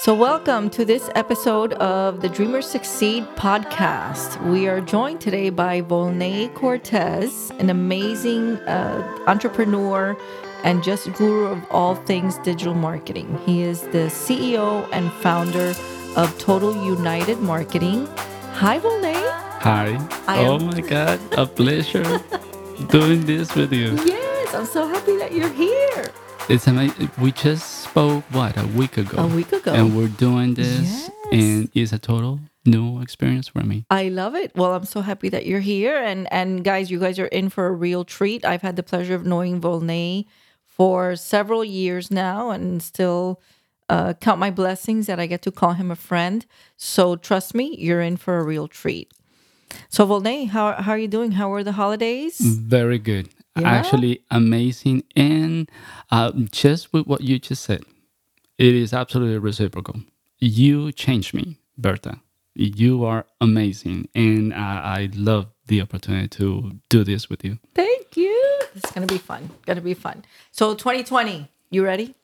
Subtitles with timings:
[0.00, 4.40] So, welcome to this episode of the Dreamers Succeed podcast.
[4.48, 10.16] We are joined today by Volney Cortes, an amazing uh, entrepreneur
[10.62, 13.40] and just guru of all things digital marketing.
[13.44, 15.74] He is the CEO and founder
[16.16, 18.06] of Total United Marketing.
[18.54, 19.14] Hi, Volney.
[19.60, 19.98] Hi.
[20.28, 22.20] I oh am- my God, a pleasure
[22.88, 23.96] doing this with you.
[24.04, 26.12] Yes, I'm so happy that you're here.
[26.48, 27.10] It's amazing.
[27.18, 29.18] We just spoke, what, a week ago?
[29.18, 29.72] A week ago.
[29.72, 31.10] And we're doing this, Yes.
[31.32, 33.84] and it's a total new experience for me.
[33.90, 34.52] I love it.
[34.54, 37.66] Well, I'm so happy that you're here, and and guys, you guys are in for
[37.66, 38.44] a real treat.
[38.44, 40.26] I've had the pleasure of knowing Volney
[40.66, 43.40] for several years now, and still
[43.88, 46.44] uh, count my blessings that I get to call him a friend.
[46.76, 49.12] So trust me, you're in for a real treat.
[49.88, 51.32] So Volney, how how are you doing?
[51.32, 52.38] How were the holidays?
[52.40, 53.28] Very good.
[53.60, 53.68] Yeah?
[53.70, 55.04] Actually, amazing.
[55.16, 55.70] And
[56.10, 57.82] uh, just with what you just said,
[58.58, 60.02] it is absolutely reciprocal.
[60.38, 62.20] You changed me, Berta.
[62.54, 64.08] You are amazing.
[64.14, 67.58] And I, I love the opportunity to do this with you.
[67.74, 68.60] Thank you.
[68.74, 69.50] It's gonna be fun.
[69.66, 70.24] Gonna be fun.
[70.50, 72.14] So 2020, you ready?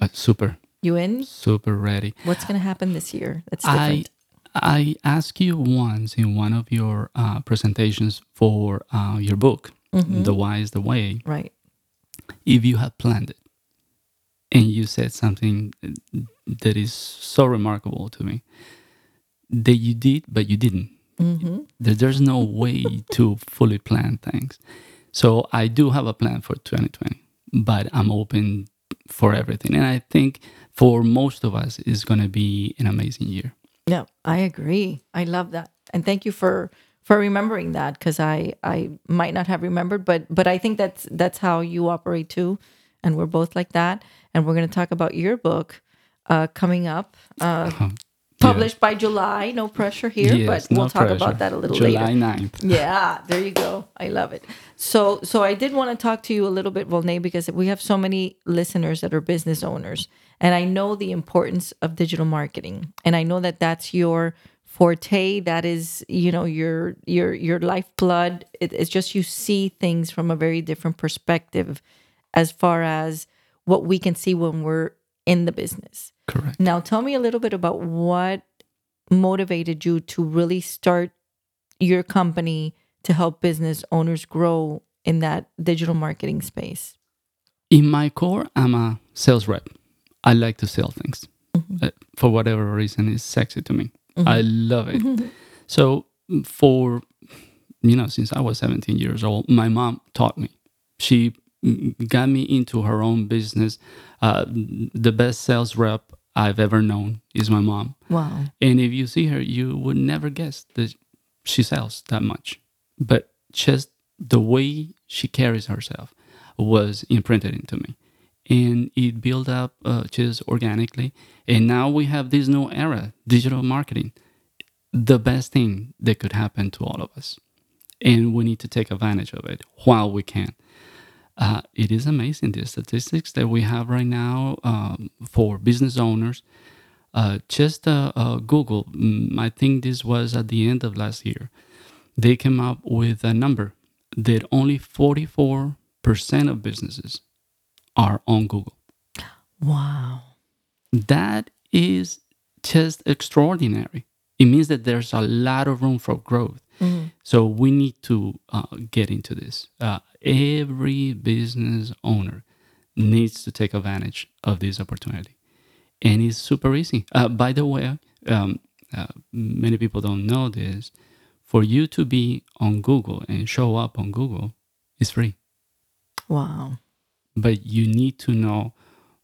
[0.00, 1.24] Uh, super, You in?
[1.24, 2.14] super ready.
[2.24, 3.42] What's gonna happen this year?
[3.50, 4.10] That's I different.
[4.54, 10.22] I asked you once in one of your uh, presentations for uh, your book, Mm-hmm.
[10.22, 11.52] "The Why Is the Way," right.
[12.46, 13.38] if you have planned it,
[14.52, 15.72] and you said something
[16.46, 18.42] that is so remarkable to me
[19.50, 20.90] that you did, but you didn't.
[21.18, 21.58] Mm-hmm.
[21.80, 24.58] That there's no way to fully plan things.
[25.12, 27.20] So I do have a plan for 2020,
[27.52, 28.68] but I'm open
[29.08, 30.40] for everything, and I think
[30.72, 33.54] for most of us, it's going to be an amazing year.
[33.86, 35.02] Yeah, I agree.
[35.12, 36.70] I love that, and thank you for
[37.02, 41.06] for remembering that because I I might not have remembered, but but I think that's
[41.10, 42.58] that's how you operate too,
[43.02, 44.04] and we're both like that.
[44.34, 45.82] And we're going to talk about your book
[46.28, 47.88] uh, coming up, uh,
[48.38, 49.50] published by July.
[49.50, 51.16] No pressure here, Yes, but we'll no talk pressure.
[51.16, 52.46] about that a little July later.
[52.46, 52.62] 9th.
[52.62, 53.88] Yeah, there you go.
[53.96, 54.44] I love it.
[54.76, 57.66] So so I did want to talk to you a little bit, Volney, because we
[57.66, 60.06] have so many listeners that are business owners,
[60.40, 64.34] and I know the importance of digital marketing, and I know that that's your
[64.80, 65.40] forte.
[65.40, 68.46] That is, you know, your your your lifeblood.
[68.60, 71.82] It, it's just you see things from a very different perspective,
[72.32, 73.26] as far as
[73.66, 74.92] what we can see when we're
[75.26, 76.12] in the business.
[76.26, 76.58] Correct.
[76.58, 78.42] Now, tell me a little bit about what
[79.10, 81.10] motivated you to really start
[81.78, 86.96] your company to help business owners grow in that digital marketing space.
[87.68, 89.68] In my core, I'm a sales rep.
[90.24, 91.28] I like to sell things.
[91.82, 93.92] Uh, for whatever reason, it's sexy to me.
[94.16, 95.02] I love it.
[95.66, 96.06] So,
[96.44, 97.00] for,
[97.80, 100.48] you know, since I was 17 years old, my mom taught me.
[100.98, 101.32] She
[102.08, 103.78] got me into her own business.
[104.20, 107.94] Uh, the best sales rep I've ever known is my mom.
[108.08, 108.46] Wow.
[108.60, 110.92] And if you see her, you would never guess that
[111.44, 112.60] she sells that much.
[112.98, 116.14] But just the way she carries herself
[116.58, 117.96] was imprinted into me.
[118.50, 121.14] And it built up uh, just organically.
[121.48, 124.12] And now we have this new era digital marketing.
[124.92, 127.38] The best thing that could happen to all of us.
[128.02, 130.54] And we need to take advantage of it while we can.
[131.38, 136.42] Uh, it is amazing the statistics that we have right now um, for business owners.
[137.14, 141.24] Uh, just uh, uh, Google, mm, I think this was at the end of last
[141.26, 141.50] year,
[142.16, 143.74] they came up with a number
[144.16, 145.74] that only 44%
[146.50, 147.20] of businesses
[147.96, 148.76] are on Google.
[149.60, 150.22] Wow.
[150.92, 152.20] That is
[152.62, 154.06] just extraordinary.
[154.38, 156.62] It means that there's a lot of room for growth.
[157.22, 159.68] So we need to uh, get into this.
[159.78, 162.42] Uh, every business owner
[162.96, 165.36] needs to take advantage of this opportunity,
[166.00, 167.04] and it's super easy.
[167.12, 168.60] Uh, by the way, um,
[168.96, 170.90] uh, many people don't know this.
[171.44, 174.54] For you to be on Google and show up on Google
[174.98, 175.34] is free,
[176.28, 176.78] Wow.
[177.36, 178.72] But you need to know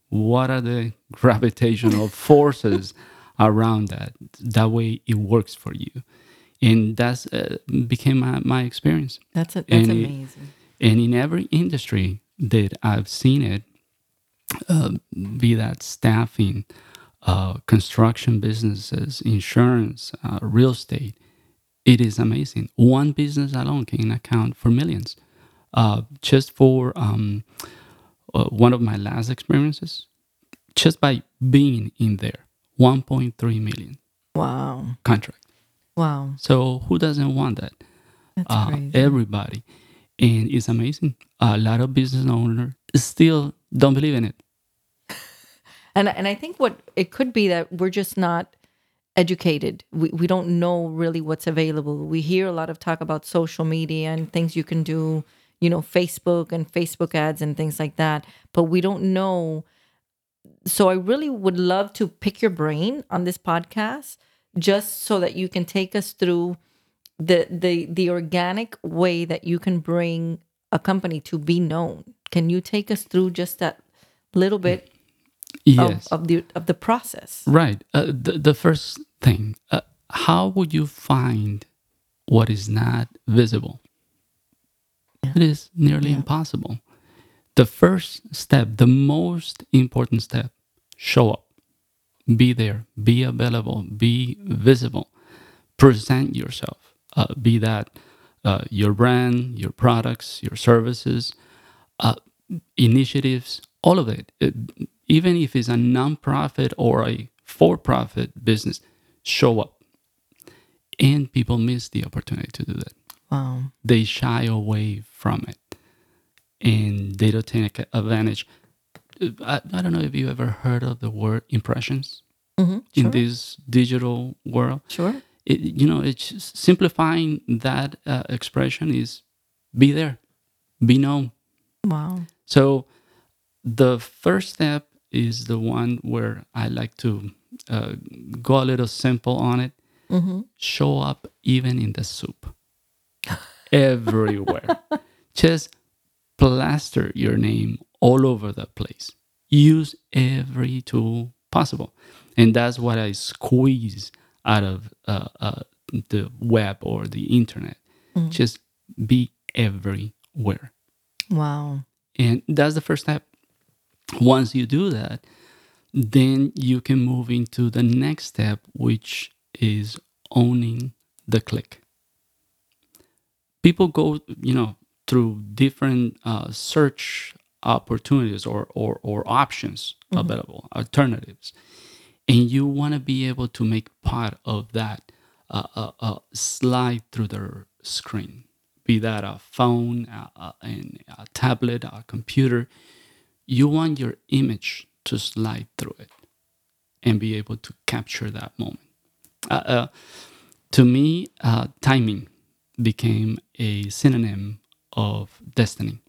[0.09, 2.93] what are the gravitational forces
[3.39, 4.13] around that.
[4.39, 6.03] That way, it works for you,
[6.61, 7.57] and that's uh,
[7.87, 9.19] became my, my experience.
[9.33, 10.53] That's a, that's And it- amazing.
[10.79, 13.63] And in every industry that I've seen it,
[14.69, 14.91] uh,
[15.37, 16.65] be that staffing,
[17.23, 21.17] uh, construction businesses, insurance, uh, real estate,
[21.83, 22.69] it is amazing.
[22.75, 25.15] One business alone can account for millions.
[25.73, 27.43] Uh, just for um,
[28.37, 30.07] uh, one of my last experiences,
[30.75, 31.13] just by
[31.49, 32.39] being in there,
[32.79, 33.97] 1.3 million
[34.35, 34.85] Wow.
[35.03, 35.43] contract.
[35.95, 36.33] Wow.
[36.37, 37.73] So who doesn't want that?
[38.35, 38.91] That's uh, crazy.
[38.93, 39.63] everybody.
[40.19, 41.15] And it's amazing.
[41.39, 44.35] A lot of business owners still don't believe in it.
[45.95, 48.55] And and I think what it could be that we're just not
[49.15, 49.83] educated.
[49.91, 52.05] We we don't know really what's available.
[52.05, 55.23] We hear a lot of talk about social media and things you can do,
[55.59, 59.65] you know, Facebook and Facebook ads and things like that, but we don't know
[60.65, 64.17] so I really would love to pick your brain on this podcast
[64.57, 66.57] just so that you can take us through
[67.19, 70.39] the the the organic way that you can bring
[70.71, 72.13] a company to be known.
[72.31, 73.79] Can you take us through just that
[74.33, 74.91] little bit
[75.65, 76.07] Yes.
[76.07, 77.43] of, of the of the process?
[77.47, 77.83] Right.
[77.93, 79.81] Uh, the, the first thing, uh,
[80.11, 81.65] how would you find
[82.27, 83.79] what is not visible?
[85.35, 86.79] It is nearly impossible.
[87.55, 90.51] The first step, the most important step,
[90.95, 91.45] show up.
[92.35, 95.09] Be there, be available, be visible,
[95.77, 96.93] present yourself.
[97.15, 97.89] Uh, be that
[98.45, 101.33] uh, your brand, your products, your services,
[101.99, 102.15] uh,
[102.77, 104.31] initiatives, all of it.
[104.39, 104.55] It-
[105.09, 108.81] Even if it's a nonprofit or a for profit business,
[109.23, 109.81] show up.
[110.99, 112.93] And people miss the opportunity to do that.
[113.31, 113.71] Wow.
[113.83, 115.59] They shy away from it
[116.61, 118.47] and they don't take advantage.
[119.41, 122.23] I, I don't know if you ever heard of the word impressions
[122.59, 122.77] Mm-hmm.
[122.95, 123.11] in Sure.
[123.11, 125.13] this digital world sure.
[125.45, 129.21] it, you know it's simplifying that uh, expression is
[129.77, 130.17] be there
[130.83, 131.31] be known
[131.85, 132.21] Wow.
[132.47, 132.85] so
[133.63, 137.29] the first step is the one where i like to
[137.69, 137.93] uh,
[138.41, 139.73] go a little simple on it
[140.09, 140.41] Mm-hmm.
[140.57, 142.55] show up even in the soup
[143.71, 144.79] everywhere.
[145.33, 145.75] Just
[146.37, 149.11] plaster your name all over the place.
[149.49, 151.93] Use every tool possible.
[152.35, 154.11] And that's what i squeeze
[154.45, 155.61] out of uh, uh,
[156.09, 157.77] the web or the internet.
[158.29, 158.59] Just
[159.05, 160.71] be everywhere.
[161.29, 161.83] Wow.
[162.17, 163.27] and that's the first step.
[164.21, 165.25] Once you do that
[165.93, 169.99] then you can move into the next step which is
[170.31, 170.93] owning
[171.27, 171.81] the click
[173.67, 174.07] people go
[174.49, 174.77] you know
[175.07, 181.51] through different uh, search opportunities or, or, or options available alternatives.
[182.29, 185.11] And you want to be able to make part of that
[185.49, 188.45] uh, uh, uh, slide through their screen
[188.85, 190.07] be that a phone
[190.61, 192.69] and a tablet a computer.
[193.45, 196.11] You want your image to slide through it
[197.03, 198.79] and be able to capture that moment.
[199.51, 199.87] Uh, uh,
[200.71, 202.29] to me uh, timing
[202.81, 204.59] became a synonym
[204.93, 205.99] of destiny.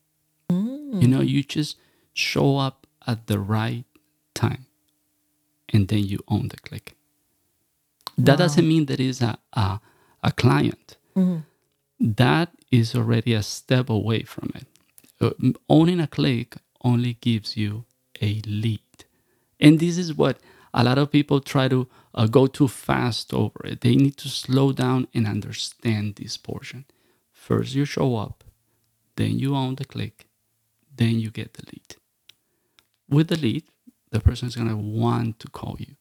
[1.02, 1.76] You know you just
[2.14, 3.84] show up at the right
[4.34, 4.66] time
[5.72, 6.94] and then you own the click.
[8.16, 9.80] That doesn't mean that is a, a,
[10.22, 10.96] a client.
[12.00, 14.66] That is already a step away from it.
[15.20, 15.30] Uh,
[15.68, 17.84] owning a click only gives you
[18.22, 18.80] a lead.
[19.60, 20.38] And this is what
[20.74, 23.80] a lot of people try to uh, go too fast over it.
[23.80, 26.84] They need to slow down and understand this portion.
[27.32, 28.44] First you show up
[29.16, 30.26] then you own the click
[30.96, 31.96] then you get the lead.
[33.08, 33.64] With the lead
[34.10, 35.94] the person is going to want to call you.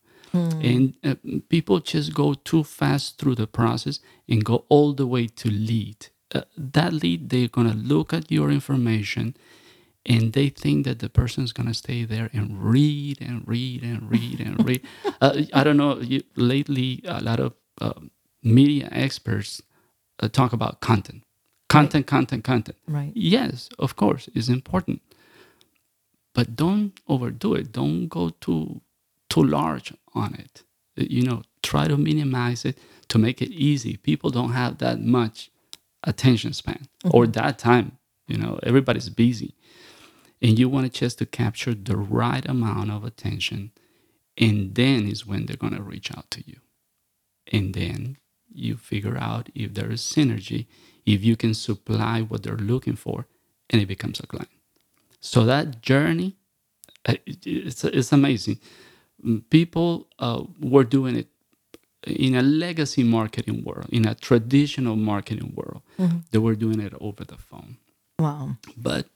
[0.61, 1.15] And uh,
[1.49, 3.99] people just go too fast through the process
[4.29, 6.07] and go all the way to lead.
[6.35, 9.35] Uh, that lead they're going to look at your information
[10.07, 13.83] and they think that the person is going to stay there and read and read
[13.83, 14.81] and read and read.
[15.19, 17.93] Uh, i don't know you, lately a lot of uh,
[18.43, 19.63] media experts
[20.20, 21.24] uh, talk about content.
[21.70, 22.77] Content content content.
[22.88, 23.12] Right.
[23.15, 25.01] yes of course it's important.
[26.34, 27.72] But don't overdo it.
[27.72, 28.81] Don't go too
[29.29, 30.63] too large on it.
[30.96, 32.77] You know try to minimize it
[33.08, 33.98] to make it easy.
[33.98, 35.50] People don't have that much
[36.03, 37.98] attention span or that time.
[38.27, 39.55] You know everybody's busy
[40.41, 43.72] and you want just to capture the right amount of attention.
[44.38, 46.58] And then is when they're going to reach out to you.
[47.51, 48.17] And then
[48.53, 50.67] you figure out if there is synergy
[51.06, 53.27] if you can supply what they're looking for
[53.70, 54.50] and it becomes a client.
[55.22, 56.38] So that journey
[57.06, 58.60] uh, it's, it's amazing.
[59.50, 61.27] People uh, were doing it
[62.06, 65.82] in a legacy marketing world in a traditional marketing world.
[66.32, 67.77] They were doing it over the phone.
[68.20, 68.58] Wow.
[68.77, 69.08] but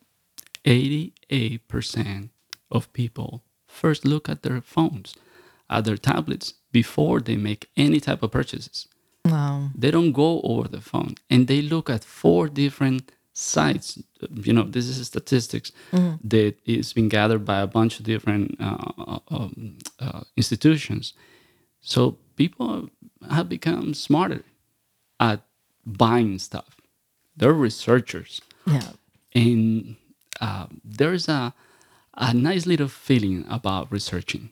[0.65, 2.30] 88%
[2.70, 5.13] of people first look at their phones,
[5.70, 8.88] at their tablets before they make any type of purchases.
[9.25, 9.70] Wow.
[9.75, 14.00] They don't go over the phone and they look at four different sites.
[14.34, 15.72] You know, this is statistics
[16.24, 21.13] that is been gathered by a bunch of different uh, um, uh, institutions.
[21.82, 22.89] So people
[23.30, 24.44] have become smarter
[25.20, 25.41] at
[25.86, 26.77] buying stuff.
[27.38, 28.91] They're researchers Yeah.
[29.34, 29.96] and
[30.40, 31.54] uh, there's a,
[32.16, 34.52] a nice little feeling about researching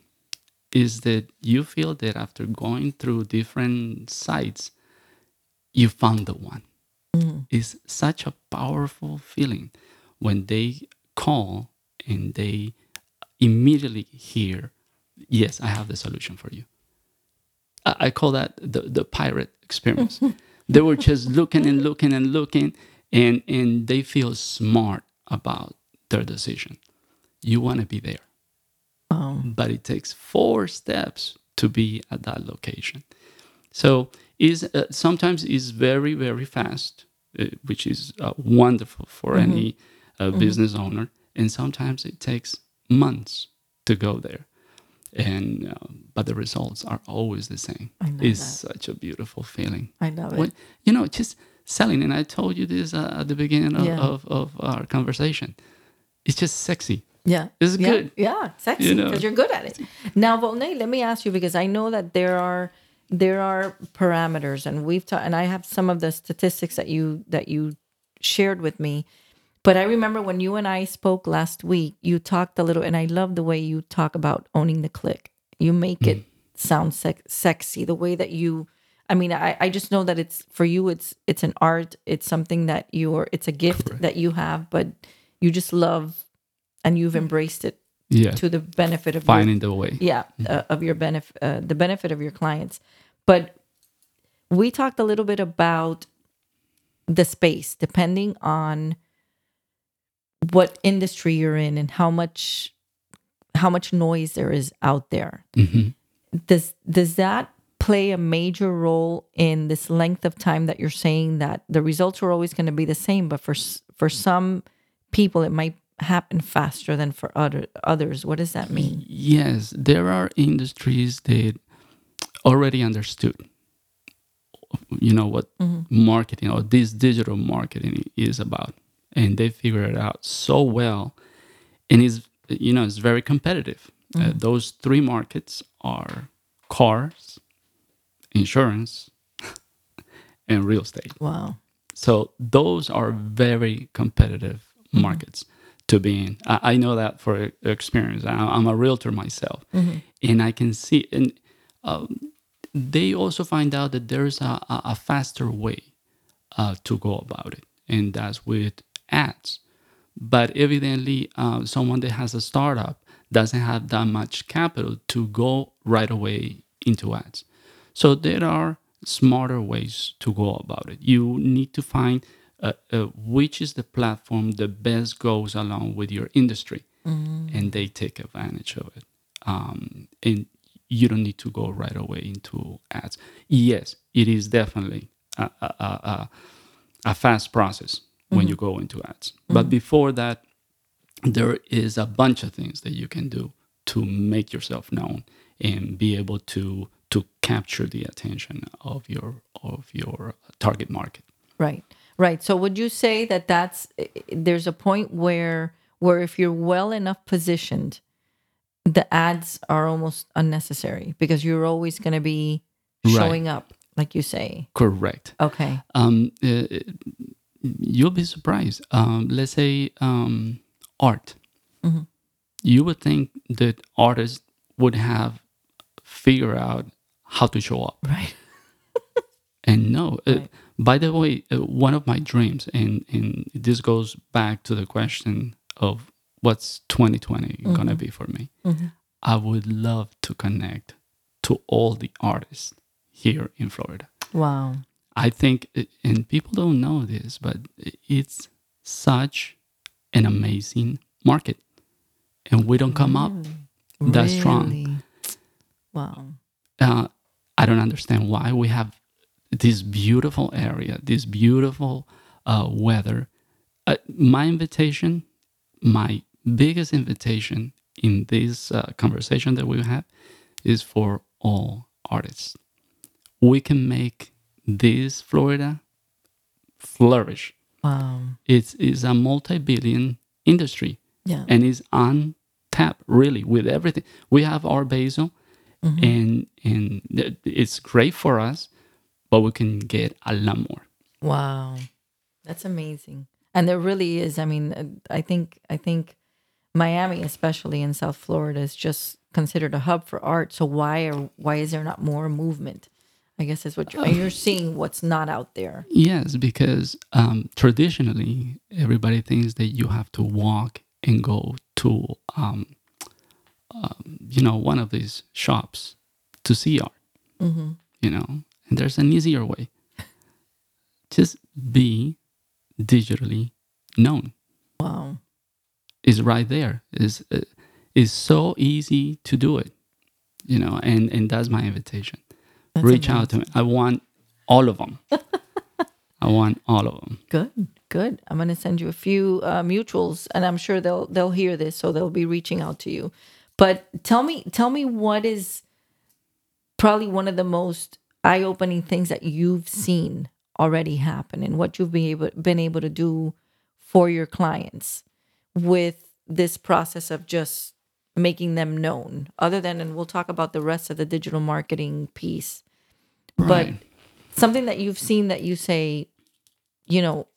[0.72, 4.72] is that you feel that after going through different sites,
[5.74, 6.64] you found the one.
[7.50, 9.72] It's such a powerful feeling
[10.20, 10.82] when they
[11.16, 11.72] call
[12.08, 12.74] and they
[13.40, 14.72] immediately hear,
[15.28, 16.66] yes, I have the solution for you.
[17.86, 20.20] I, I call that the, the pirate experience.
[20.70, 22.76] they were just looking and looking and looking,
[23.12, 25.76] and, and they feel smart about
[26.10, 26.78] their decision.
[27.42, 28.20] You want to be there
[29.12, 33.04] Oh, but it takes four steps to be at that location.
[33.72, 37.06] So is uh, sometimes is very very fast,
[37.40, 39.76] uh, which is uh, wonderful for any
[40.20, 42.58] uh, business owner, and sometimes it takes
[42.90, 43.48] months
[43.86, 44.46] to go there.
[45.14, 47.90] And uh, but the results are always the same.
[48.00, 48.68] I know It's that.
[48.68, 49.90] such a beautiful feeling.
[50.00, 50.38] I love it.
[50.40, 50.52] When,
[50.84, 51.36] you know, just
[51.70, 54.00] selling, and I told you this uh, at the beginning of, Yeah.
[54.00, 55.56] of, of our conversation.
[56.26, 57.04] It's just sexy.
[57.26, 57.48] Yeah.
[57.62, 57.90] It's yeah.
[57.90, 58.12] good.
[58.18, 59.18] Yeah, sexy You because know.
[59.24, 59.80] you're good at it.
[60.16, 62.72] Now, Volney, let me ask you because I know that there are
[63.12, 67.24] there are parameters, and we've talked, and I have some of the statistics that you
[67.28, 67.74] that you
[68.22, 69.06] shared with me.
[69.64, 72.96] But I remember when you and I spoke last week, you talked a little, and
[72.96, 75.32] I love the way you talk about owning the click.
[75.60, 76.24] You make it
[76.56, 77.84] sound sec- sexy.
[77.86, 78.68] The way that you,
[79.10, 80.88] I mean, I, I just know that it's for you.
[80.90, 81.96] It's it's an art.
[82.06, 83.28] It's something that you're.
[83.32, 84.88] It's a gift that you have, but
[85.42, 86.26] you just love,
[86.84, 89.98] and you've embraced it Yeah, to the benefit of your, finding the way.
[90.00, 92.80] yeah uh, of your benefit uh, the benefit of your clients
[93.26, 93.56] but
[94.50, 96.08] we talked a little bit about
[97.08, 98.96] the space depending on
[100.52, 102.74] what industry you're in and how much
[103.56, 105.94] how much noise there is out there Mhm.
[106.48, 107.50] does does that
[107.90, 112.22] play a major role in this length of time that you're saying that the results
[112.22, 113.56] are always going to be the same but for
[114.00, 114.62] for some
[115.12, 118.26] people it might happen faster than for other others.
[118.26, 119.04] What does that mean?
[119.08, 121.56] Yes, there are industries that
[122.46, 123.36] already understood,
[125.00, 125.48] you know, what
[125.90, 128.74] marketing or this digital marketing is about,
[129.14, 131.16] and they figure it out so well,
[131.90, 133.92] and is you know it's very competitive.
[134.20, 136.30] Uh, those three markets are
[136.68, 137.40] cars,
[138.34, 139.10] insurance,
[140.48, 141.14] and real estate.
[141.20, 141.56] wow
[141.94, 145.46] So those are very competitive markets
[145.88, 146.38] to be in.
[146.46, 148.26] I, I know that for experience.
[148.26, 149.66] I, I'm a realtor myself,
[150.24, 151.08] and I can see.
[151.12, 151.34] And
[151.84, 152.20] um,
[152.74, 155.82] they also find out that there's a, a a faster way
[156.58, 158.82] uh, to go about it, and that's with
[159.12, 159.60] ads.
[160.20, 165.74] But evidently, uh, someone that has a startup doesn't have that much capital to go
[165.86, 167.46] right away into ads.
[168.02, 171.00] So there are smarter ways to go about it.
[171.02, 172.26] You need to find
[172.62, 176.82] uh, uh, which is the platform that best goes along with your industry,
[177.56, 179.04] and they take advantage of it.
[179.46, 180.46] Um, and
[180.88, 183.18] you don't need to go right away into ads.
[183.48, 186.30] Yes, it is definitely a, a, a, a,
[187.06, 189.34] a fast process when you go into ads.
[189.56, 190.44] But before that,
[191.24, 193.52] there is a bunch of things that you can do
[193.88, 195.24] to make yourself known
[195.60, 201.24] and be able to to capture the attention of your of your target market.
[201.58, 201.84] Right.
[202.18, 202.44] Right.
[202.44, 203.88] So would you say that that's
[204.32, 208.00] there's a point where where if you're well enough positioned,
[208.86, 212.62] the ads are almost unnecessary because you're always going to be
[213.06, 213.14] Right.
[213.16, 214.68] showing up, like you say.
[214.74, 215.34] Correct.
[215.40, 215.82] Okay.
[215.96, 216.64] Um, uh,
[217.62, 218.86] you'll be surprised.
[218.92, 220.60] Um, let's say um,
[221.00, 221.36] art.
[222.62, 224.42] You would think that artists
[224.78, 225.42] would have
[226.04, 226.88] figured out
[227.38, 227.98] how to show up.
[228.06, 228.34] Right.
[229.66, 230.50] And no, uh, Right.
[230.80, 234.86] by the way, uh, one of my dreams, and, and this goes back to the
[234.86, 238.50] question of what's 2020 going to be for me.
[239.22, 240.96] I would love to connect
[241.44, 242.74] to all the artists
[243.12, 244.08] here in Florida.
[244.34, 244.76] Wow.
[245.16, 247.58] I think, uh, and people don't know this, but
[248.08, 248.48] it's
[248.82, 249.58] such
[250.14, 251.58] an amazing market.
[252.50, 253.34] And we don't come up
[254.00, 255.04] that strong.
[255.94, 256.28] Wow.
[256.80, 257.08] uh,
[257.60, 258.96] I don't understand why we have
[259.52, 262.08] this beautiful area, this beautiful
[262.46, 263.28] uh, weather.
[263.86, 265.24] Uh, my invitation,
[265.82, 266.22] my
[266.56, 270.06] biggest invitation in this uh, conversation that we have
[270.64, 272.56] is for all artists.
[273.42, 274.32] We can make
[274.66, 275.82] this Florida
[276.78, 277.54] flourish.
[277.84, 278.22] Wow.
[278.46, 281.44] It's, it's a multi billion industry Yeah.
[281.50, 282.36] and is on
[282.72, 284.04] tap really with everything.
[284.30, 285.32] We have our basil,
[285.84, 288.70] and and th- it's great for us,
[289.30, 290.82] but we can get a lot more.
[291.22, 291.78] Wow,
[292.44, 293.28] that's amazing.
[293.54, 294.38] And there really is.
[294.38, 296.16] I mean, uh, I think I think
[296.76, 300.54] Miami, especially in South Florida, is just considered a hub for art.
[300.54, 302.90] So why are why is there not more movement?
[303.40, 305.88] I guess that's what you're, you're seeing what's not out there.
[305.90, 312.06] Yes, because um, traditionally everybody thinks that you have to walk and go to,
[312.36, 312.66] um,
[313.74, 315.96] um, you know, one of these shops
[316.44, 316.92] to see art.
[318.02, 318.26] You know,
[318.70, 319.70] and there's an easier way.
[321.10, 321.38] Just
[321.72, 322.18] be
[322.82, 323.52] digitally
[323.98, 324.34] known.
[324.80, 325.18] Wow.
[326.04, 326.84] Is right there.
[326.94, 327.42] Is uh,
[327.96, 329.72] is so easy to do it.
[330.46, 332.20] You know, and and that's my invitation.
[332.74, 333.46] That's Reach out to me.
[333.54, 334.02] I want
[334.48, 335.00] all of them.
[336.22, 337.20] I want all of them.
[337.30, 338.22] Good, good.
[338.28, 341.56] I'm going to send you a few uh, mutuals, and I'm sure they'll they'll hear
[341.56, 343.12] this, so they'll be reaching out to you.
[343.60, 345.64] But tell me, tell me what is
[346.78, 351.92] probably one of the most eye-opening things that you've seen already happen, and what you've
[351.92, 353.34] been able been able to do
[353.82, 355.04] for your clients
[355.54, 357.74] with this process of just
[358.16, 359.28] making them known.
[359.38, 362.64] Other than, and we'll talk about the rest of the digital marketing piece,
[363.38, 363.70] but
[364.36, 366.08] something that you've seen that you say,
[366.86, 367.28] you know,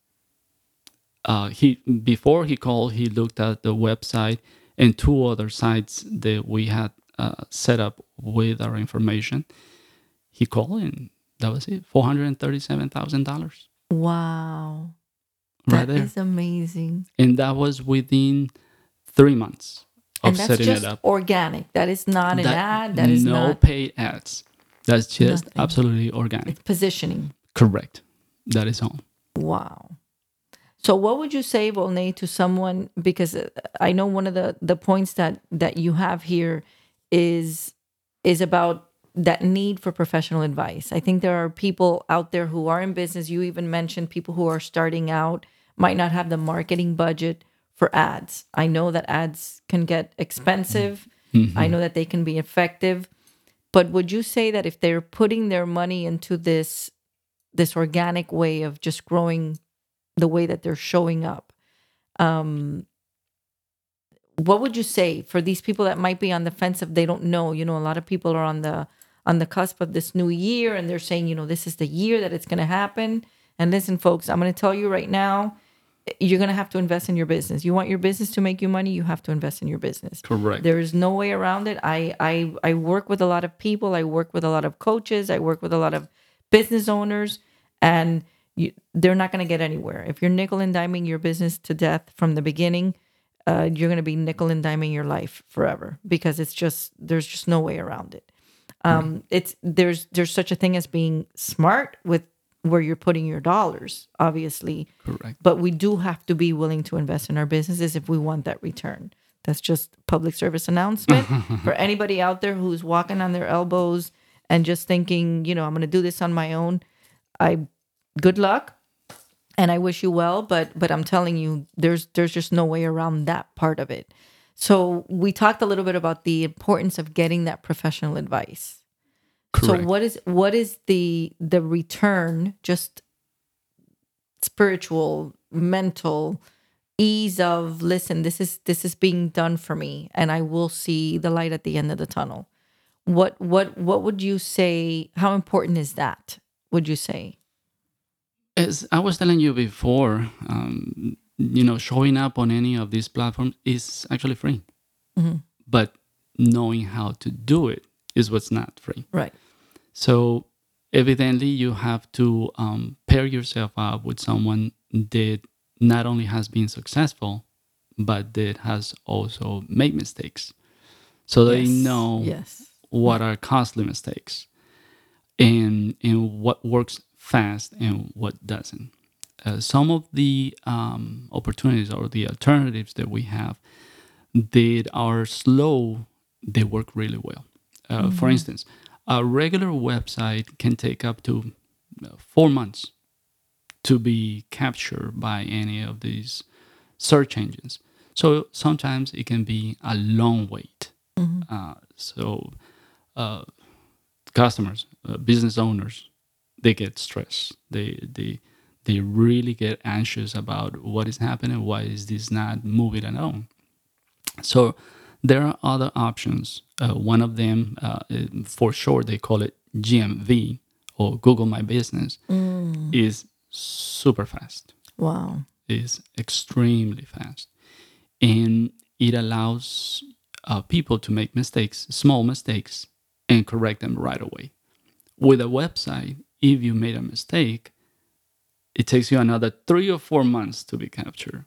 [1.25, 1.77] Uh, he
[2.13, 4.39] before he called, he looked at the website
[4.77, 9.45] and two other sites that we had uh, set up with our information.
[10.31, 13.69] He called and that was it, four hundred and thirty-seven thousand dollars.
[13.91, 14.91] Wow.
[15.69, 16.03] right That there.
[16.05, 17.07] is amazing.
[17.19, 18.49] and that was within
[19.07, 19.85] three months
[20.25, 21.73] And that's just organic.
[21.73, 22.97] That is not an That- ad.
[22.97, 24.45] That is no not paid ads.
[24.87, 25.63] That's just Nothing.
[25.63, 26.49] absolutely organic.
[26.49, 27.33] it's positioning.
[27.55, 28.03] Correct.
[28.47, 28.99] That is all.
[29.37, 29.91] Wow.
[30.79, 33.49] So what would you say, Volney, to someone because uh,
[33.81, 36.63] I know one of the the points that that you have here
[37.11, 37.75] is
[38.25, 40.91] is about that need for professional advice.
[40.91, 43.29] I think there are people out there who are in business.
[43.31, 47.95] You even mentioned people who are starting out might not have the marketing budget for
[47.95, 48.45] ads.
[48.55, 51.09] I know that ads can get expensive.
[51.57, 53.09] I know that they can be effective.
[53.73, 56.91] But would you say that if they're putting their money into this
[57.55, 59.59] this organic way of just growing
[60.17, 61.53] the way that they're showing up.
[62.19, 62.87] Um,
[64.37, 67.07] what would you say for these people that might be on the fence if they
[67.07, 67.53] don't know?
[67.53, 68.87] You know, a lot of people are on the
[69.25, 71.87] on the cusp of this new year and they're saying, you know, this is the
[71.87, 73.25] year that it's going to happen.
[73.57, 75.57] And listen, folks, I'm going to tell you right now,
[76.19, 77.65] you're going to have to invest in your business.
[77.65, 80.21] You want your business to make you money, you have to invest in your business.
[80.21, 80.63] Correct.
[80.63, 81.79] There is no way around it.
[81.83, 83.95] I, I I work with a lot of people.
[83.95, 85.31] I work with a lot of coaches.
[85.31, 86.09] I work with a lot of
[86.51, 87.39] business owners,
[87.81, 88.25] and
[88.57, 91.75] you, they're not going to get anywhere if you're nickel and diming your business to
[91.75, 92.95] death from the beginning.
[93.47, 97.27] Uh, you're going to be nickel and diming your life forever because it's just there's
[97.27, 98.31] just no way around it.
[98.85, 102.23] Um, It's there's there's such a thing as being smart with
[102.63, 105.37] where you're putting your dollars, obviously, Correct.
[105.43, 108.45] but we do have to be willing to invest in our businesses if we want
[108.45, 109.13] that return.
[109.45, 111.27] That's just public service announcement
[111.65, 114.13] for anybody out there who's walking on their elbows
[114.49, 116.83] and just thinking, you know, I'm going to do this on my own.
[117.41, 117.67] I
[118.21, 118.75] good luck
[119.59, 122.85] and I wish you well, but but I'm telling you there's there's just no way
[122.85, 124.15] around that part of it.
[124.55, 128.82] So we talked a little bit about the importance of getting that professional advice.
[129.53, 129.83] Correct.
[129.83, 133.03] So what is what is the the return just
[134.41, 136.41] spiritual, mental
[136.99, 141.19] ease of listen, this is this is being done for me and I will see
[141.19, 142.49] the light at the end of the tunnel.
[143.05, 146.39] What what what would you say how important is that?
[146.71, 147.39] Would you say?
[148.57, 153.09] As I was telling you before, um, you know, showing up on any of these
[153.09, 154.63] platforms is actually free.
[155.67, 155.95] But
[156.39, 159.05] knowing how to do it is what's not free.
[159.13, 159.33] Right.
[159.93, 160.47] So
[160.93, 165.41] evidently, you have to um, pair yourself up with someone that
[165.81, 167.45] not only has been successful,
[167.99, 170.53] but that has also made mistakes.
[171.27, 172.67] So they know Yes.
[172.91, 174.47] what are costly mistakes
[175.39, 178.93] and and what works fast and what doesn't.
[179.45, 183.59] Uh, some of the um, opportunities or the alternatives that we have
[184.35, 186.07] that are slow,
[186.47, 187.45] they work really well.
[187.89, 188.65] Uh, For instance,
[189.07, 191.53] a regular website can take up to
[192.05, 192.93] uh, four months
[193.85, 196.45] to be captured by any of these
[196.99, 197.81] search engines.
[198.15, 200.93] So sometimes it can be a long wait.
[201.49, 202.53] Uh, so
[203.17, 203.43] uh,
[204.35, 206.09] customers, uh, business owners,
[206.63, 207.57] they get stressed.
[207.71, 208.41] They they
[208.85, 211.65] they really get anxious about what is happening.
[211.65, 213.49] Why is this not moving along?
[214.43, 214.75] So
[215.23, 216.63] there are other options.
[216.81, 218.01] Uh, one of them, uh,
[218.45, 220.59] for sure, they call it GMB
[220.97, 222.19] or Google My Business,
[222.93, 225.43] is super fast Wow.
[225.69, 227.49] is extremely fast
[228.21, 230.03] and it allows
[230.45, 232.87] uh, people to make mistakes small mistakes
[233.29, 234.53] and correct them right away
[235.19, 237.73] with a website if you made a mistake
[238.75, 241.45] it takes you another three or four months to be captured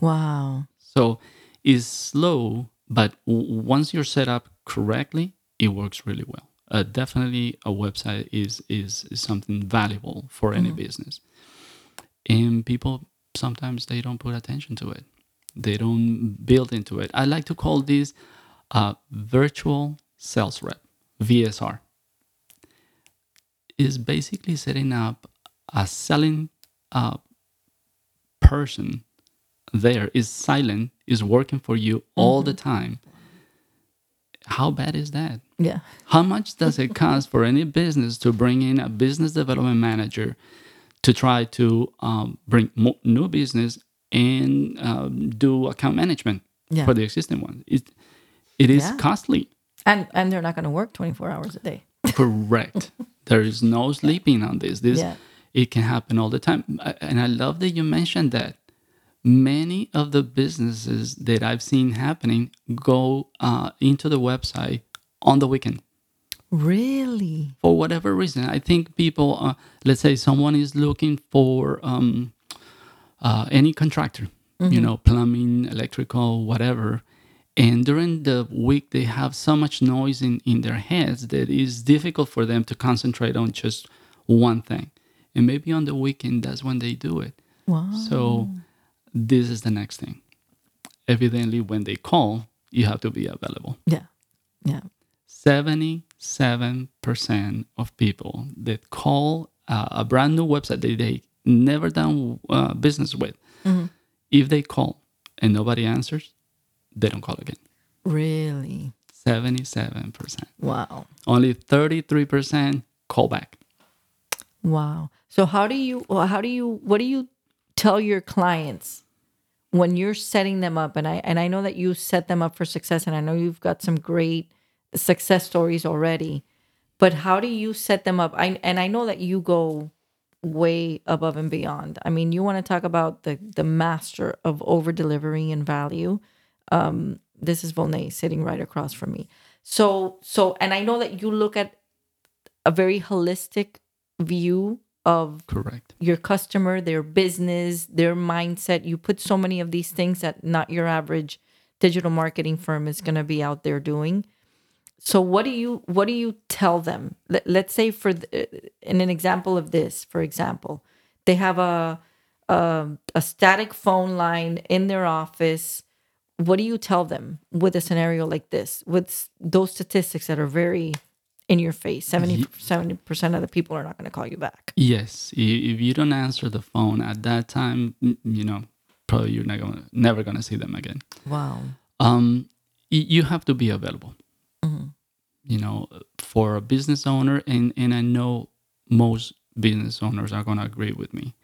[0.00, 0.66] Wow.
[0.78, 1.18] so
[1.64, 6.48] it's slow but w- once you're set up correctly it works really well.
[6.70, 11.20] Uh, definitely a website is, is is something valuable for any business.
[12.28, 15.04] And people sometimes they don't put attention to it.
[15.56, 17.10] They don't build into it.
[17.14, 18.14] I like to call this
[18.72, 20.80] a virtual sales rep
[21.22, 21.80] vsr
[23.78, 25.30] is basically setting up
[25.74, 26.50] a selling
[26.92, 27.16] uh,
[28.40, 29.04] person
[29.72, 32.98] there is silent is working for you all the time
[34.46, 35.80] how bad is that Yeah.
[36.06, 40.36] how much does it cost for any business to bring in a business development manager
[41.02, 43.78] to try to um, bring mo- new business
[44.10, 46.84] and um, do account management Yeah.
[46.86, 47.62] for the existing one?
[47.66, 47.82] It,
[48.58, 48.96] it is Yeah.
[48.96, 49.48] costly.
[49.86, 51.82] And and they're not going to work 24 hours a day.
[52.14, 52.90] Correct.
[53.26, 54.80] there is no sleeping on this.
[54.80, 55.14] This Yeah.
[55.54, 56.64] it can happen all the time.
[57.00, 58.56] And I love that you mentioned that.
[59.28, 64.82] Many of the businesses that I've seen happening go uh, into the website
[65.20, 65.82] on the weekend.
[66.50, 67.50] Really?
[67.60, 68.44] for whatever reason.
[68.44, 72.32] I think people, uh, let's say someone is looking for um,
[73.20, 77.02] uh, any contractor, you know, plumbing, electrical, whatever.
[77.56, 81.82] And during the week, they have so much noise in, in their heads that it's
[81.82, 83.86] difficult for them to concentrate on just
[84.26, 84.90] one thing.
[85.34, 87.34] And maybe on the weekend, that's when they do it.
[87.66, 87.90] Wow.
[88.08, 88.48] So
[89.14, 90.20] this is the next thing.
[91.06, 93.78] Evidently, when they call, you have to be available.
[93.86, 94.04] Yeah.
[94.64, 94.80] Yeah.
[95.28, 102.74] 77% of people that call uh, a brand new website that they never done uh,
[102.74, 103.34] business with,
[104.30, 105.02] if they call
[105.38, 106.32] and nobody answers,
[106.94, 107.56] they don't call again.
[108.04, 108.92] Really?
[109.26, 110.44] 77%.
[110.60, 111.06] Wow.
[111.26, 113.56] Only 33% call back.
[114.62, 115.10] Wow.
[115.28, 117.28] So how do you how do you what do you
[117.78, 119.04] tell your clients
[119.70, 122.56] when you're setting them up and I and I know that you set them up
[122.56, 124.50] for success and I know you've got some great
[124.94, 126.44] success stories already.
[126.98, 128.34] But how do you set them up?
[128.36, 129.92] I and I know that you go
[130.42, 131.98] way above and beyond.
[132.04, 136.18] I mean, you want to talk about the the master of over delivering and value.
[136.72, 139.28] Um this is Volney sitting right across from me.
[139.62, 141.76] So so and I know that you look at
[142.66, 143.76] a very holistic
[144.20, 145.94] view of Correct.
[146.00, 148.84] your customer, their business, their mindset.
[148.84, 151.40] You put so many of these things that not your average
[151.80, 154.24] digital marketing firm is going to be out there doing.
[154.98, 157.14] So what do you what do you tell them?
[157.28, 160.84] Let, let's say for the, uh, in an example of this, for example,
[161.24, 162.00] they have a,
[162.48, 165.84] a a static phone line in their office.
[166.36, 168.82] What do you tell them with a scenario like this?
[168.86, 170.94] With those statistics that are very
[171.48, 172.44] in your face, 70
[173.06, 174.72] percent of the people are not going to call you back.
[174.76, 178.64] Yes, if you don't answer the phone at that time, you know,
[179.06, 181.00] probably you're not gonna, never gonna see them again.
[181.26, 181.60] Wow.
[182.00, 182.48] Um,
[182.90, 184.14] you have to be available.
[185.44, 188.50] You know, for a business owner, and and I know
[188.90, 191.34] most business owners are gonna agree with me.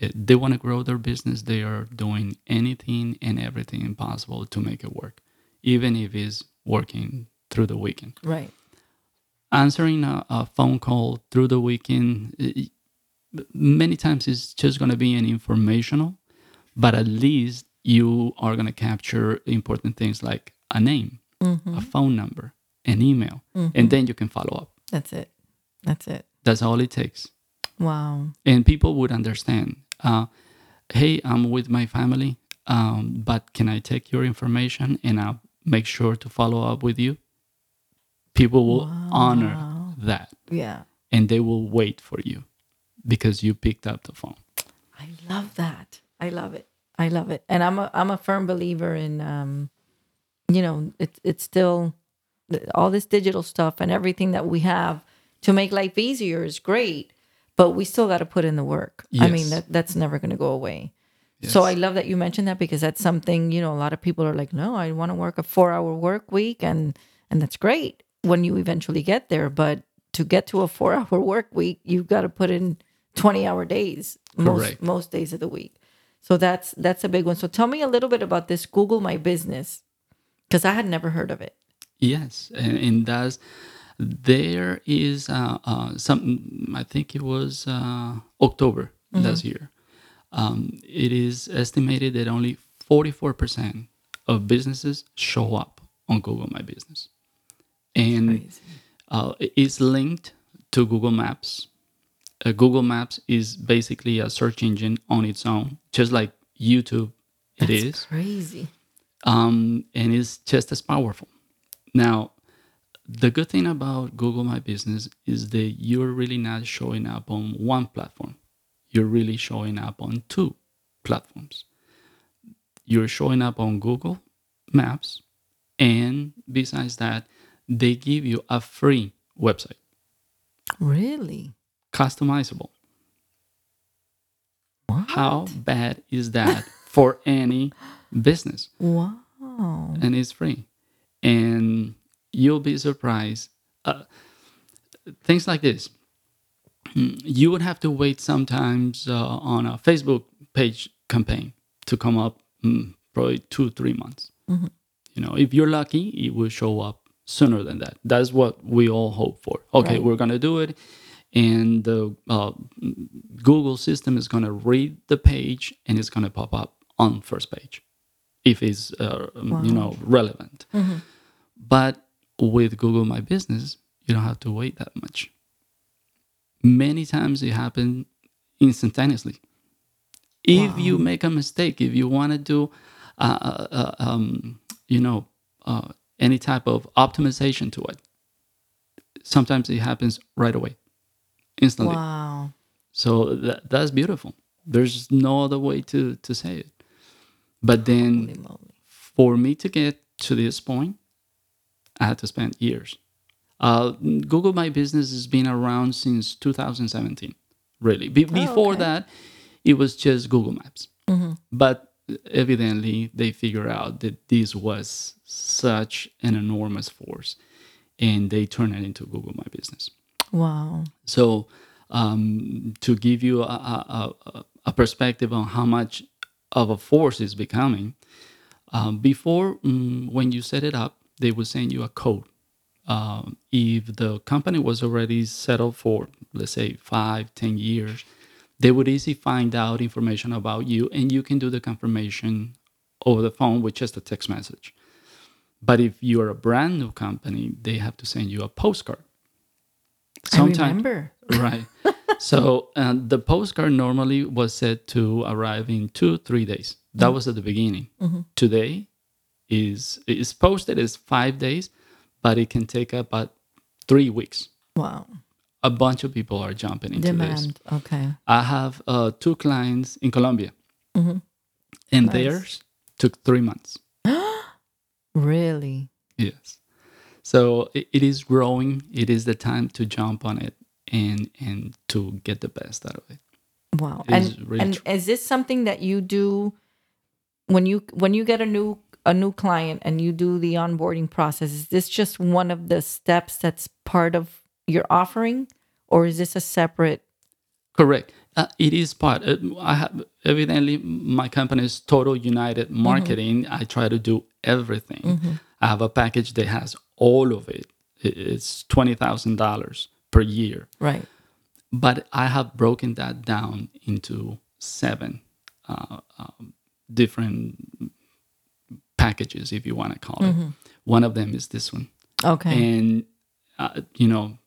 [0.00, 1.42] Eh, They want to grow their business.
[1.42, 5.20] They are doing anything and everything possible to make it work,
[5.64, 8.50] even if it's working through the weekend Right.
[9.52, 12.34] Answering a, a phone call through the weekend
[13.52, 16.14] many times it's just going to be an informational
[16.76, 22.16] but at least you are going to capture important things like a name a phone
[22.16, 22.52] number
[22.84, 25.30] an email and then you can follow up That's it.
[25.84, 26.24] That's it.
[26.44, 27.28] that's all it takes
[27.78, 28.28] Wow.
[28.44, 30.26] and people would understand uh,
[30.92, 35.86] hey i'm with my family um, but can i take your information and i'll make
[35.86, 37.16] sure to follow up with you
[38.38, 39.54] people will honor
[40.10, 40.82] that Yeah.
[41.10, 42.44] and they will wait for you
[43.06, 44.36] because you picked up the phone.
[44.98, 46.00] I love that.
[46.20, 46.66] I love it.
[46.98, 47.42] I love it.
[47.48, 49.70] And I'm a I'm a firm believer in um
[50.48, 51.94] you know, it's it's still
[52.74, 55.04] all this digital stuff and everything that we have
[55.42, 57.12] to make life easier is great,
[57.56, 59.06] but we still got to put in the work.
[59.20, 60.92] I mean, that that's never going to go away.
[61.42, 64.00] So I love that you mentioned that because that's something, you know, a lot of
[64.00, 66.98] people are like, "No, I want to work a 4-hour work week and
[67.30, 71.48] and that's great when you eventually get there, but to get to a 4-hour work
[71.52, 72.78] week, you've got to put in
[73.16, 74.82] 20-hour days most Correct.
[74.82, 75.74] most days of the week.
[76.20, 77.36] So that's that's a big one.
[77.36, 79.82] So tell me a little bit about this Google My Business
[80.48, 81.54] because I had never heard of it.
[81.98, 83.38] Yes, and, and that's
[83.98, 86.72] there is uh, uh, some.
[86.74, 89.70] I think it was uh, October last year.
[90.30, 93.88] Um, it is estimated that only forty four percent
[94.26, 97.08] of businesses show up on Google My Business,
[97.98, 98.48] and
[99.10, 100.32] uh, it's linked
[100.72, 101.68] to Google Maps.
[102.44, 107.12] Uh, Google Maps is basically a search engine on its own, just like YouTube.
[107.56, 108.68] It is That's crazy.
[109.24, 111.28] um, and it's just as powerful.
[111.94, 112.32] Now,
[113.08, 117.52] the good thing about Google My Business is that you're really not showing up on
[117.58, 118.36] one platform.
[118.90, 120.54] You're really showing up on two
[121.04, 121.64] platforms.
[122.84, 124.20] You're showing up on Google
[124.72, 125.22] Maps,
[125.78, 127.26] and besides that,
[127.68, 129.76] they give you a free website,
[130.80, 131.52] Really?
[131.92, 132.70] customizable.
[134.86, 135.10] What?
[135.10, 137.72] How bad is that for any
[138.22, 138.70] business?
[138.78, 139.16] Wow.
[140.00, 140.64] and it's free.
[141.22, 141.94] And
[142.32, 143.50] you'll be surprised.
[143.84, 144.04] Uh,
[145.24, 145.90] things like this.
[146.94, 151.52] Mm, You would have to wait sometimes uh, on a Facebook page campaign
[151.86, 154.32] to come up mm, probably two, three months.
[154.48, 157.94] You know, if you're lucky, it will show up sooner than that.
[158.04, 159.60] That's what we all hope for.
[159.74, 160.02] Okay, Right.
[160.02, 160.76] we're going to do it.
[161.34, 162.52] And the uh,
[163.42, 167.20] Google system is going to read the page and it's going to pop up on
[167.20, 167.82] first page
[168.44, 169.28] if it's uh,
[169.66, 170.64] you know relevant.
[171.54, 171.94] But
[172.40, 175.30] with Google My Business, you don't have to wait that much.
[176.62, 178.06] Many times it happens
[178.58, 179.36] instantaneously.
[180.44, 182.70] If you make a mistake, if you want to do,
[183.18, 185.26] uh, uh, uh, um, you know,
[185.66, 185.88] uh,
[186.18, 187.98] any type of optimization to it,
[189.22, 190.76] sometimes it happens right away,
[191.60, 191.94] instantly.
[191.94, 192.52] Wow.
[192.92, 194.34] So that, that's beautiful.
[194.66, 196.70] There's no other way to to say it.
[197.62, 198.46] But then
[198.86, 200.96] for me to get to this point,
[202.00, 202.96] I had to spend years.
[203.60, 207.34] Uh, Google My Business has been around since 2017,
[207.80, 208.08] really.
[208.08, 208.80] Be- before okay.
[208.80, 209.08] that,
[209.64, 210.88] it was just Google Maps.
[211.50, 211.87] But
[212.30, 217.36] evidently, they figure out that this was such an enormous force,
[217.98, 219.90] and they turn it into Google My Business.
[220.32, 220.84] Wow.
[221.04, 221.48] So,
[221.90, 226.02] um, to give you a, a, a, perspective on how much
[226.52, 227.94] of a force is becoming,
[228.72, 232.24] um, before mm, when you set it up, they would send you a code.
[232.86, 238.04] Um, if the company was already settled for, let's say, five, ten years,
[238.60, 242.54] they would easily find out information about you, and you can do the confirmation
[243.06, 244.74] over the phone with just a text message.
[245.62, 249.02] But if you're a brand new company, they have to send you a postcard.
[250.32, 251.12] I remember.
[251.30, 251.66] Right.
[252.18, 256.76] so uh, the postcard normally was said to arrive in two, three days.
[256.94, 257.88] That was at the beginning.
[258.34, 258.88] Today
[259.50, 261.68] is is posted as five days,
[262.22, 263.34] but it can take about
[263.86, 264.48] three weeks.
[264.74, 265.06] Wow.
[265.62, 267.16] A bunch of people are jumping into this.
[267.42, 267.60] Demand.
[267.72, 268.10] Okay.
[268.26, 270.52] I have uh, two clients in Colombia,
[271.90, 272.62] and theirs
[272.98, 273.78] took three months.
[275.14, 275.88] Really?
[276.16, 276.58] Yes.
[277.22, 278.82] So it, it is growing.
[278.92, 280.54] It is the time to jump on it
[280.92, 283.18] and and to get the best out of it.
[283.80, 284.04] Wow.
[284.08, 286.54] It is and really and is this something that you do
[287.46, 291.10] when you when you get a new a new client and you do the onboarding
[291.10, 291.50] process?
[291.50, 295.48] Is this just one of the steps that's part of your offering,
[295.88, 297.02] or is this a separate?
[297.76, 298.12] Correct.
[298.36, 299.22] Uh, it is part.
[299.26, 303.46] Uh, I have evidently my company is Total United Marketing.
[303.50, 305.20] I try to do everything.
[305.60, 307.66] I have a package that has all of it.
[308.02, 311.04] It- It's twenty thousand dollars per year, Right.
[311.72, 315.20] but I have broken that down into seven
[315.68, 316.52] uh, um,
[316.92, 317.90] different
[318.96, 320.34] packages, if you want to call it.
[320.84, 321.88] One of them is this one,
[322.24, 322.50] Okay.
[322.78, 323.04] and
[323.58, 324.38] uh, you know,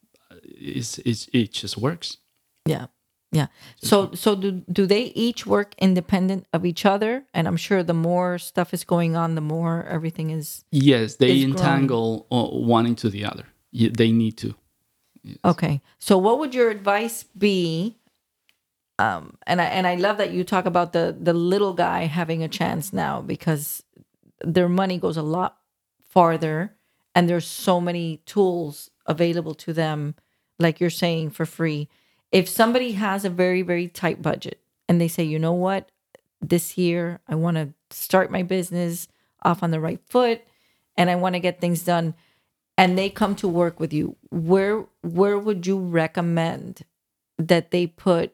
[0.60, 2.18] it's, it's it just works.
[2.66, 2.88] Yeah.
[3.32, 3.48] Yeah.
[3.82, 7.24] So so do do they each work independent of each other?
[7.34, 11.38] And I'm sure the more stuff is going on, the more everything is Yes, they
[11.38, 13.46] is entangle uh, one into the other.
[13.72, 14.54] They need to.
[15.46, 15.82] Okay.
[15.98, 17.98] So what would your advice be?
[19.00, 22.44] Um, and I and I love that you talk about the the little guy having
[22.44, 23.82] a chance now because
[24.44, 25.58] their money goes a lot
[26.04, 26.76] farther
[27.16, 30.16] and there's so many tools available to them,
[30.62, 31.90] like you're saying, for free.
[32.32, 35.92] If somebody has a very, very tight budget and they say, you know what,
[36.40, 39.08] this year I want to start my business
[39.44, 40.42] off on the right foot
[40.96, 42.14] and I want to get things done
[42.78, 46.82] and they come to work with you, where where would you recommend
[47.38, 48.32] that they put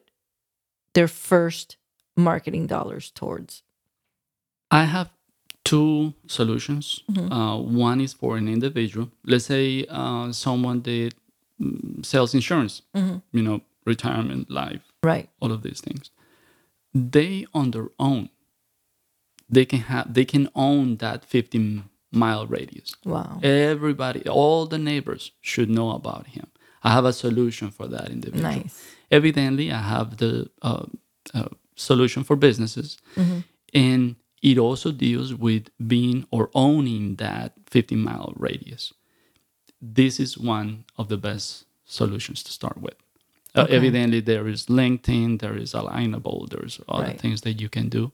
[0.94, 1.76] their first
[2.16, 3.62] marketing dollars towards?
[4.70, 5.10] I have
[5.64, 7.02] two solutions.
[7.10, 7.32] Mm-hmm.
[7.32, 9.10] Uh, one is for an individual.
[9.24, 11.12] Let's say uh, someone that mm,
[12.02, 13.18] sells insurance, Mm-hmm.
[13.36, 15.28] you know, retirement, life, Right.
[15.40, 16.10] all of these things.
[16.94, 18.28] They on their own,
[19.48, 22.94] they can have they can own that 15 mile radius.
[23.04, 23.40] Wow.
[23.42, 26.46] Everybody, all the neighbors should know about him.
[26.82, 28.50] I have a solution for that individual.
[28.50, 28.94] Nice.
[29.10, 30.86] Evidently, I have the uh,
[31.34, 32.96] uh, solution for businesses,
[33.74, 38.92] and it also deals with being or owning that 50 mile radius.
[39.80, 42.94] This is one of the best solutions to start with.
[43.54, 47.20] Uh, evidently, there is LinkedIn, there is Alignable, there's other Right.
[47.20, 48.12] things that you can do,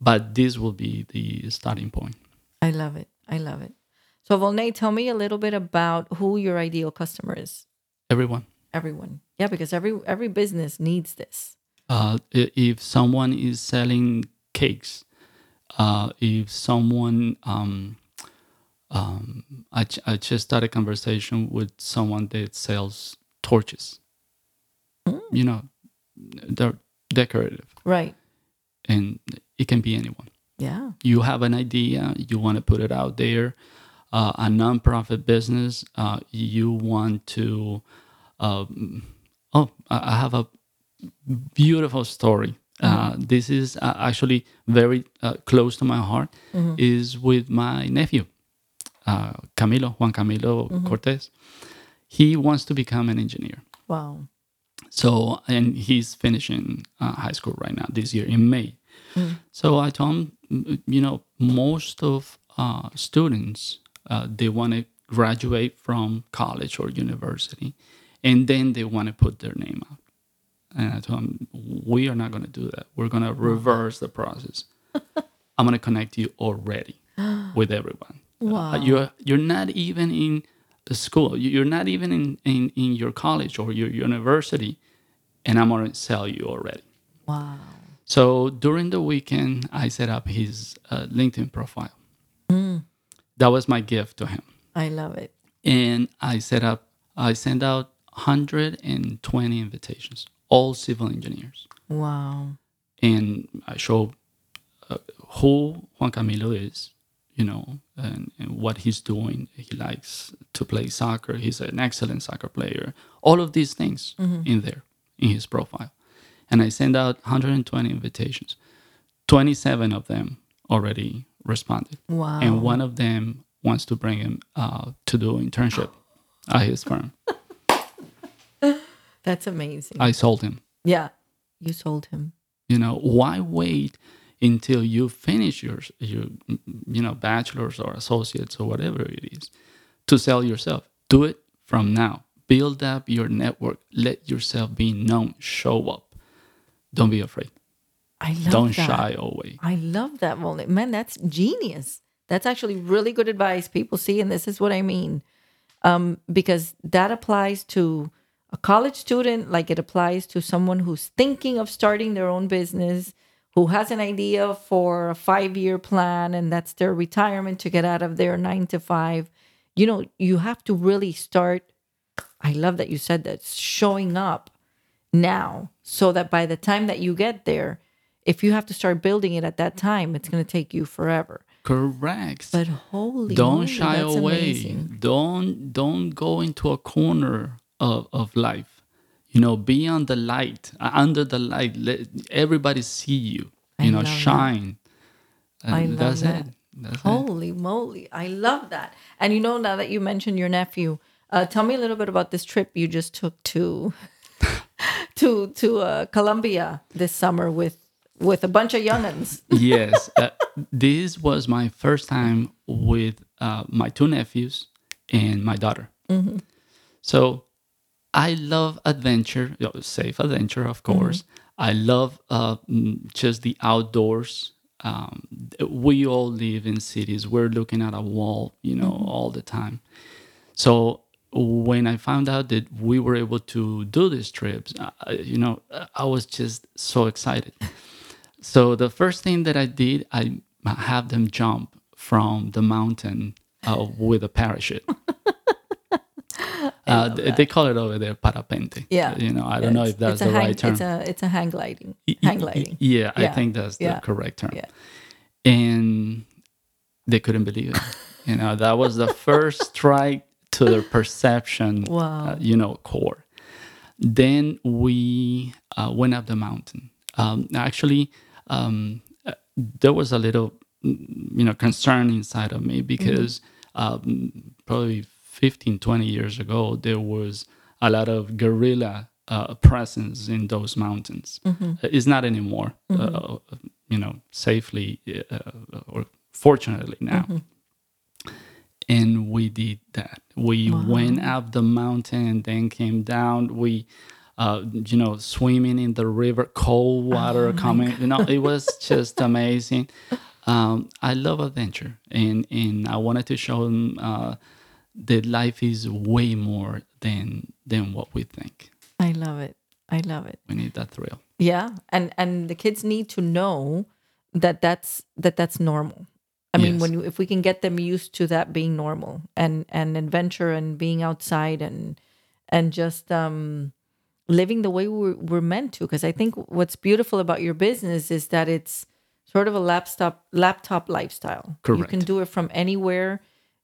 [0.00, 2.16] but this will be the starting point.
[2.62, 3.08] I love it.
[3.28, 3.72] I love it.
[4.22, 7.66] So Volney, tell me a little bit about who your ideal customer is.
[8.10, 8.46] Everyone.
[8.72, 9.20] Everyone.
[9.38, 11.56] Yeah, because every every business needs this.
[11.90, 15.04] uh, if someone is selling cakes,
[15.78, 17.96] uh, if someone, um,
[18.90, 24.00] um, I, I just started a conversation with someone that sells torches.
[25.30, 25.62] You know,
[26.16, 26.78] they're
[27.10, 28.14] decorative Right.
[28.86, 29.18] and
[29.58, 30.28] it can be anyone.
[30.58, 30.92] Yeah.
[31.02, 33.54] You have an idea, you want to put it out there,
[34.12, 37.82] uh, a nonprofit business, uh, you want to.
[38.40, 39.02] Um,
[39.54, 40.46] oh, I have a
[41.54, 42.54] beautiful story.
[42.80, 46.28] Uh, this is uh, actually very uh, close to my heart.
[46.76, 48.26] Is with my nephew,
[49.08, 50.54] uh, Camilo Juan Camilo
[50.86, 51.30] Cortes.
[52.06, 53.58] He wants to become an engineer.
[53.86, 54.28] Wow.
[54.90, 58.74] So, and he's finishing uh, high school right now this year in May.
[59.50, 60.10] So I told
[60.50, 63.78] him, you know, most of uh, students
[64.08, 67.74] uh, they want to graduate from college or university,
[68.22, 69.98] and then they want to put their name out.
[70.76, 71.48] And I told him,
[71.86, 72.86] we are not going to do that.
[72.94, 74.64] We're going to reverse the process.
[75.56, 76.96] I'm going to connect you already
[77.54, 78.20] with everyone.
[78.40, 78.72] Wow.
[78.74, 80.42] Uh, you're you're not even in
[80.92, 81.36] school.
[81.36, 84.78] You- You're not even in, in, in your college or your university,
[85.44, 86.82] and I'm going to sell you already.
[87.26, 87.58] Wow.
[88.04, 91.92] So during the weekend, I set up his uh, LinkedIn profile.
[93.36, 94.42] That was my gift to him.
[94.74, 95.32] I love it.
[95.64, 101.66] And I set up, I sent out 120 invitations, all civil engineers.
[101.88, 102.56] Wow.
[103.02, 104.12] And I showed
[104.90, 104.98] uh,
[105.40, 106.90] who Juan Camilo is,
[107.38, 109.48] you know, and, and what he's doing.
[109.54, 111.34] He likes to play soccer.
[111.36, 112.92] He's an excellent soccer player.
[113.22, 114.82] All of these things in there,
[115.18, 115.92] in his profile.
[116.50, 118.56] And I sent out 120 invitations.
[119.28, 121.98] 27 of them already responded.
[122.08, 122.40] Wow.
[122.40, 125.90] And one of them wants to bring him uh, to do internship
[126.52, 127.12] at his firm.
[129.22, 129.98] That's amazing.
[130.00, 130.60] I sold him.
[130.84, 131.10] yeah.
[131.60, 132.32] You sold him.
[132.68, 133.98] You know, why wait
[134.40, 136.24] until you finish your your
[136.86, 139.50] you know bachelor's or associates or whatever it is
[140.06, 140.88] to sell yourself?
[141.08, 142.24] Do it from now.
[142.46, 143.78] Build up your network.
[143.92, 145.34] Let yourself be known.
[145.38, 146.14] Show up.
[146.94, 147.50] Don't be afraid.
[148.20, 148.86] I love Don't that.
[148.86, 149.58] shy away.
[149.60, 150.66] I love that, Volney.
[150.66, 152.00] Man, that's genius.
[152.28, 153.68] That's actually really good advice.
[153.68, 155.22] People see, and this is what I mean.
[155.82, 158.10] Um, because that applies to
[158.50, 163.14] a college student, like it applies to someone who's thinking of starting their own business,
[163.58, 167.84] who has an idea for a five year plan, and that's their retirement to get
[167.84, 169.28] out of their nine to five.
[169.74, 171.72] You know, you have to really start.
[172.40, 174.50] I love that you said that showing up
[175.12, 177.80] now so that by the time that you get there,
[178.22, 180.84] if you have to start building it at that time, it's going to take you
[180.84, 181.40] forever.
[181.64, 182.52] Correct.
[182.52, 184.96] But holy, don't moly, shy that's away amazing.
[185.00, 188.77] don't don't go into a corner of, of life
[189.38, 193.84] you know be on the light uh, under the light let everybody see you I
[193.84, 194.24] you know love that.
[194.24, 194.76] shine
[195.62, 196.46] and I love that's that.
[196.46, 198.94] it that's it Holy moly, I love that.
[199.18, 200.98] And you know, now that you mentioned your nephew,
[201.30, 203.92] uh, tell me a little bit about this trip you just took to
[205.16, 207.76] to to uh, Colombia this summer with
[208.20, 209.42] with a bunch of youngins.
[209.50, 210.30] yes uh,
[210.72, 214.66] this was my first time with uh, my two nephews
[215.12, 215.90] and my daughter
[217.02, 217.44] so
[218.18, 221.24] i love adventure safe adventure of course.
[221.60, 224.52] I love uh, mm, just the outdoors.
[224.82, 225.26] Um,
[225.68, 227.26] we all live in cities.
[227.28, 229.80] We're looking at a wall you know all the time.
[230.54, 231.02] So
[231.32, 235.62] when I found out that we were able to do these trips, uh, you know,
[235.94, 237.54] I was just so excited.
[238.42, 243.34] So the first thing that I did, I have them jump from the mountain
[243.66, 244.84] uh, with a parachute.
[246.88, 248.86] Uh, th- they call it over there parapente.
[248.90, 249.16] Yeah.
[249.18, 250.72] you know, I don't know if that's the hang, right term.
[250.72, 251.94] It's a it's a hang gliding.
[252.22, 252.76] Hang gliding.
[252.80, 254.50] Yeah, I think that's the correct term.
[254.54, 254.64] Yeah.
[255.44, 256.24] And
[257.06, 257.82] they couldn't believe it.
[258.26, 262.28] you know, that was the first strike to their perception, Wow.
[262.30, 263.24] uh, you know, core.
[263.98, 266.90] Then we uh, went up the mountain.
[267.16, 268.10] Um, actually,
[268.48, 270.52] um, uh, there was a little,
[270.84, 273.40] mm, you know, concern inside of me because
[273.74, 274.32] um,
[274.66, 275.04] probably
[275.42, 277.46] 15, 20 years ago, there was
[277.80, 281.40] a lot of guerrilla uh, presence in those mountains.
[281.44, 283.36] Uh, It's not anymore, uh,
[283.88, 285.52] you know, safely uh,
[285.86, 287.24] or fortunately now.
[288.88, 290.22] And we did that.
[290.34, 293.56] We went up the mountain and then came down.
[293.56, 293.86] We,
[294.38, 297.92] uh, you know, swimming in the river, cold water coming.
[298.00, 299.90] You know, it was just amazing.
[300.46, 304.36] Um, I love adventure, and and I wanted to show them uh,
[305.06, 308.70] that life is way more than than what we think.
[308.98, 309.56] I love it.
[309.88, 310.40] I love it.
[310.48, 311.20] We need that thrill.
[311.38, 313.86] Yeah, and and the kids need to know
[314.32, 316.06] that that's that that's normal.
[316.54, 316.80] I mean, Yes.
[316.80, 320.50] when you, if we can get them used to that being normal and and adventure
[320.52, 322.00] and being outside and
[322.48, 323.72] and just um
[324.26, 328.10] living the way we're, we're meant to because i think what's beautiful about your business
[328.10, 328.84] is that it's
[329.24, 331.80] sort of a laptop laptop lifestyle Correct.
[331.80, 333.20] you can do it from anywhere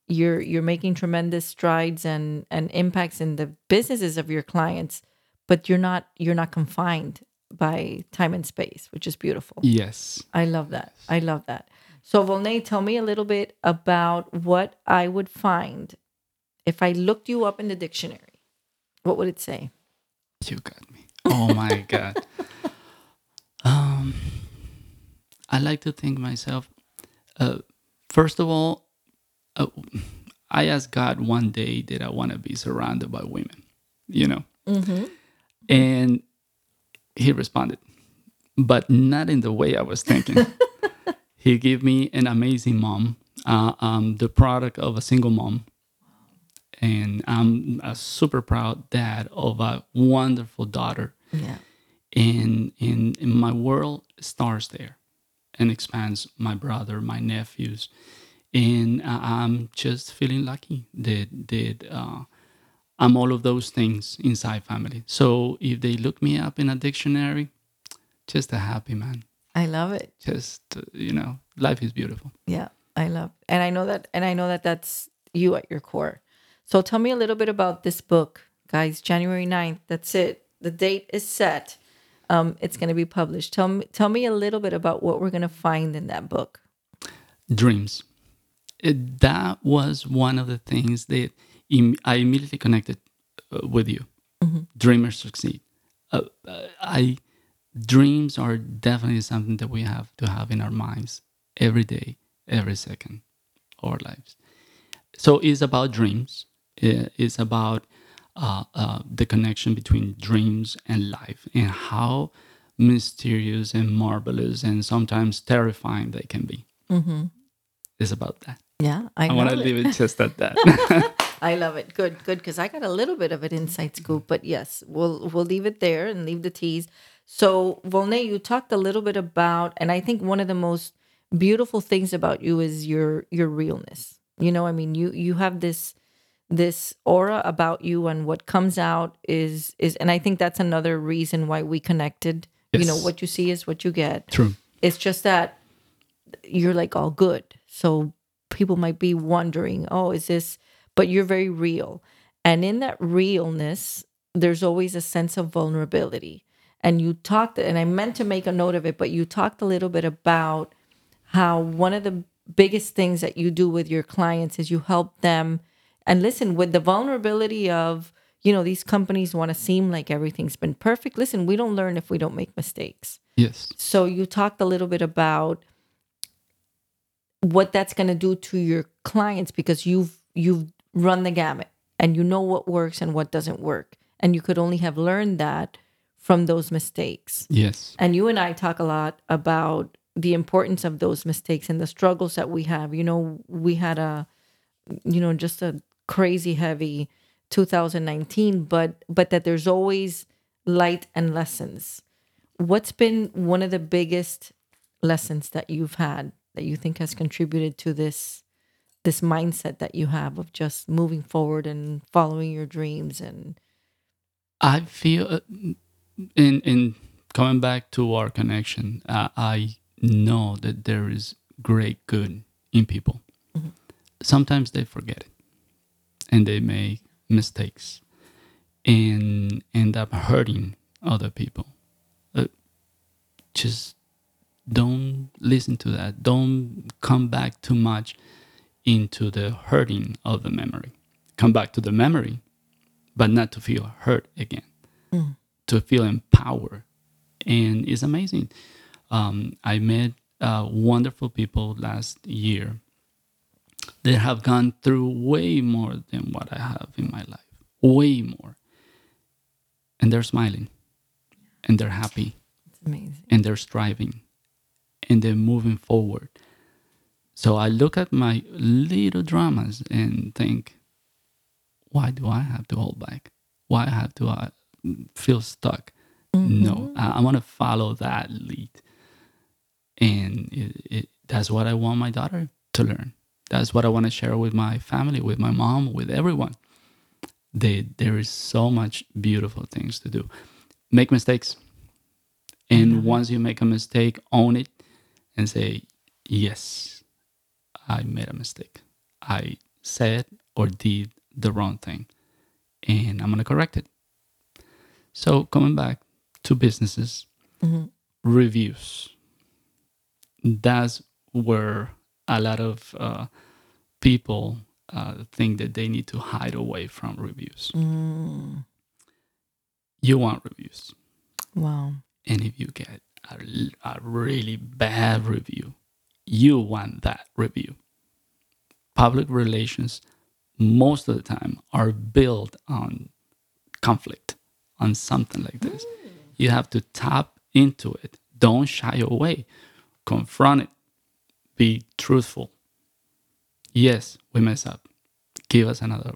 [0.08, 5.00] you're you're making tremendous strides and and impacts in the businesses of your clients
[5.48, 7.20] but you're not you're not confined
[7.52, 10.22] by time and space which is beautiful Yes.
[10.34, 10.92] I love that.
[11.08, 11.68] I love that.
[12.02, 15.94] So, Volney, tell me a little bit about what I would find
[16.66, 18.40] if I looked you up in the dictionary.
[19.04, 19.70] What would it say?
[20.46, 21.06] You got me.
[21.24, 22.18] Oh my god.
[23.64, 24.14] Um,
[25.48, 26.68] I like to think myself.
[27.40, 27.58] Uh,
[28.10, 28.83] first of all,
[29.56, 29.66] uh,
[30.50, 33.62] I asked God one day that I want to be surrounded by women,
[34.08, 34.44] you know,
[35.68, 36.22] and
[37.16, 37.78] He responded,
[38.56, 40.46] but not in the way I was thinking.
[41.36, 45.64] he gave me an amazing mom, uh, um, the product of a single mom,
[46.80, 51.14] and I'm a super proud dad of a wonderful daughter.
[51.32, 51.56] Yeah.
[52.14, 54.98] and in, in my world starts there
[55.58, 57.88] and expands my brother my nephews
[58.54, 62.20] and i'm just feeling lucky that that uh,
[62.98, 66.76] i'm all of those things inside family so if they look me up in a
[66.76, 67.48] dictionary
[68.26, 69.24] just a happy man
[69.56, 70.12] I love it.
[70.18, 74.24] just uh, you know life is beautiful Yeah, I love, and I know that, and
[74.24, 76.20] I know that that's you at your core.
[76.64, 79.00] So tell me a little bit about this book, guys.
[79.00, 79.78] January 9th.
[79.86, 80.46] That's it.
[80.60, 81.76] The date is set.
[82.30, 83.52] Um, it's going to be published.
[83.52, 86.28] Tell me, tell me a little bit about what we're going to find in that
[86.28, 86.60] book.
[87.54, 88.02] dreams
[88.92, 91.30] that was one of the things that
[91.70, 92.98] im- i immediately connected
[93.52, 94.04] uh, with you.
[94.76, 95.60] Dreamers succeed.
[96.12, 97.16] Uh, uh, i
[97.76, 101.22] dreams are definitely something that we have to have in our minds
[101.56, 102.16] every day
[102.46, 103.22] every second
[103.82, 104.36] of our lives.
[105.16, 106.46] So it's about dreams.
[106.76, 107.86] It's about
[108.36, 112.30] uh, uh, the connection between dreams and life and how
[112.76, 116.64] mysterious and marvelous and sometimes terrifying they can be.
[117.98, 120.56] It's about that Yeah, I, i want to leave it just at that
[121.42, 121.94] I love it.
[121.94, 122.38] Good, good.
[122.38, 125.66] Because I got a little bit of an inside scoop, but yes, we'll we'll leave
[125.66, 126.88] it there and leave the tease.
[127.26, 130.94] So, Volney, you talked a little bit about, and I think one of the most
[131.36, 134.18] beautiful things about you is your your realness.
[134.38, 135.94] You know, I mean, you you have this
[136.50, 140.98] this aura about you, and what comes out is is, and I think that's another
[140.98, 142.48] reason why we connected.
[142.72, 144.26] You know, what you see is what you get.
[144.28, 145.58] true It's just that
[146.42, 147.44] you're like all good.
[147.66, 148.12] So
[148.54, 150.58] people might be wondering, oh, is this,
[150.94, 152.02] but you're very real.
[152.44, 156.44] And in that realness, there's always a sense of vulnerability.
[156.80, 159.60] And you talked, and I meant to make a note of it, but you talked
[159.60, 160.74] a little bit about
[161.32, 162.24] how one of the
[162.54, 165.60] biggest things that you do with your clients is you help them.
[166.06, 170.56] And listen, with the vulnerability of, you know, these companies want to seem like everything's
[170.56, 171.16] been perfect.
[171.16, 173.18] Listen, we don't learn if we don't make mistakes.
[173.36, 175.64] yes So you talked a little bit about
[177.44, 181.68] what that's going to do to your clients because you've you've run the gamut
[181.98, 185.38] and you know what works and what doesn't work and you could only have learned
[185.38, 185.76] that
[186.16, 187.46] from those mistakes.
[187.50, 191.80] yes And you and I talk a lot about the importance of those mistakes and
[191.80, 192.94] the struggles that we have.
[192.94, 194.26] You know, we had a
[195.04, 197.08] you know just a crazy heavy
[197.50, 200.26] 2019 but but that there's always
[200.66, 202.02] light and lessons
[202.58, 204.52] what's been one of the biggest
[205.02, 208.42] lessons that you've had that you think has contributed to this
[209.04, 213.60] this mindset that you have of just moving forward and following your dreams and
[214.60, 215.40] I feel, uh,
[216.36, 216.94] in in
[217.34, 223.20] coming back to our connection, uh, I know that there is great good in people.
[224.22, 225.32] Sometimes they forget it,
[226.30, 228.00] and they make mistakes,
[228.86, 231.66] and end up hurting other people.
[232.34, 232.46] Uh,
[233.52, 233.96] just
[234.70, 236.22] don't listen to that.
[236.22, 238.16] Don't come back too much
[238.84, 240.92] into the hurting of the memory.
[241.36, 242.40] Come back to the memory
[243.16, 244.64] but not to feel hurt again,
[245.66, 246.82] to feel empowered.
[247.46, 248.50] And it's amazing.
[249.10, 252.80] Um, I met uh, wonderful people last year
[254.02, 257.46] that have gone through way more than what I have in my life,
[257.82, 258.56] way more.
[260.00, 260.68] And they're smiling,
[261.64, 262.36] and they're happy,
[262.68, 264.22] it's amazing and they're striving,
[265.08, 266.28] and they're moving forward.
[267.34, 270.78] So I look at my little dramas and think,
[271.88, 273.30] why do I have to hold back?
[273.68, 274.50] Why have to I
[275.14, 275.92] feel stuck?
[276.32, 276.98] No, mm-hmm.
[276.98, 278.70] I, I want to follow that lead,
[279.98, 283.12] and it, it, that's what I want my daughter to learn.
[283.50, 286.54] That's what I want to share with my family, with my mom, with everyone.
[287.52, 290.28] They, there is so much beautiful things to do.
[290.90, 291.56] Make mistakes,
[292.68, 293.06] and mm-hmm.
[293.06, 294.73] once you make a mistake, own it
[295.36, 295.82] and say,
[296.28, 297.02] "Yes,
[297.88, 298.82] I made a mistake.
[299.22, 300.26] I said
[300.56, 302.06] or did the wrong thing,
[302.86, 303.86] and I'm gonna correct it."
[305.12, 306.00] So coming back
[306.44, 307.26] to businesses,
[308.22, 309.08] reviews.
[310.42, 311.90] That's where
[312.28, 313.26] a lot of uh,
[314.00, 314.58] people
[314.92, 317.70] uh, think that they need to hide away from reviews.
[320.00, 320.92] You want reviews,
[321.54, 321.94] wow
[322.26, 325.74] and if you get a, a really bad review,
[326.26, 327.74] you want that review.
[328.94, 330.00] Public relations,
[330.58, 333.08] most of the time, are built on
[333.80, 334.36] conflict,
[334.78, 335.84] on something like this.
[335.84, 336.10] Mm.
[336.36, 338.18] You have to tap into it.
[338.36, 339.46] Don't shy away.
[340.06, 340.68] Confront it.
[341.56, 342.50] Be truthful.
[343.72, 344.88] Yes, we mess up.
[345.48, 346.10] Give us another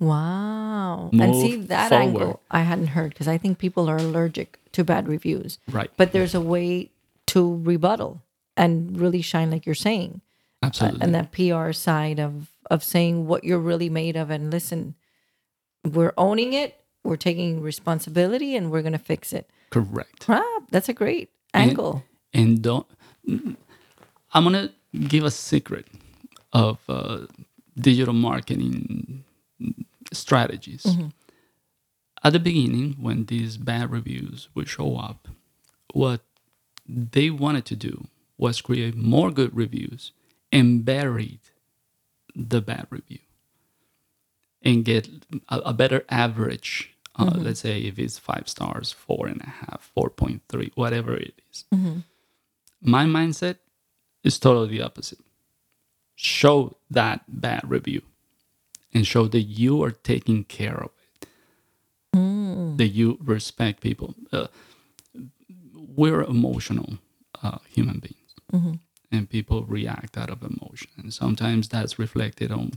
[0.00, 1.10] Wow.
[1.12, 2.02] and see that forward.
[2.04, 5.58] angle I hadn't heard because I think people are allergic to bad reviews.
[5.70, 5.90] Right.
[5.96, 6.90] But there's a way
[7.26, 8.22] to rebuttal
[8.56, 10.20] and really shine like you're saying.
[10.62, 11.00] Absolutely.
[11.02, 14.94] And that PR side of of saying what you're really made of and listen,
[15.84, 19.48] we're owning it, we're taking responsibility and we're gonna fix it.
[19.70, 20.26] Correct.
[20.28, 22.04] Ah, that's a great angle.
[22.34, 22.86] and don't
[23.26, 24.70] i'm gonna
[25.08, 25.86] give a secret
[26.52, 27.20] of uh,
[27.76, 29.24] digital marketing
[30.12, 31.08] strategies mm-hmm.
[32.22, 35.28] at the beginning when these bad reviews would show up
[35.92, 36.22] what
[36.88, 40.12] they wanted to do was create more good reviews
[40.50, 41.40] and buried
[42.34, 43.18] the bad review
[44.62, 45.08] and get
[45.48, 46.94] a, a better average.
[47.16, 47.42] Uh, mm-hmm.
[47.42, 51.64] Let's say if it's five stars, four and a half, 4.3, whatever it is.
[51.74, 51.98] Mm-hmm.
[52.80, 53.56] My mindset
[54.22, 55.18] is totally the opposite.
[56.14, 58.02] Show that bad review
[58.94, 60.90] and show that you are taking care of
[61.22, 61.28] it,
[62.78, 64.14] that you respect people.
[64.32, 64.46] Uh,
[65.96, 66.98] we're emotional
[67.42, 68.34] uh, human beings.
[69.10, 70.90] And people react out of emotion.
[70.98, 72.72] And sometimes that's reflected on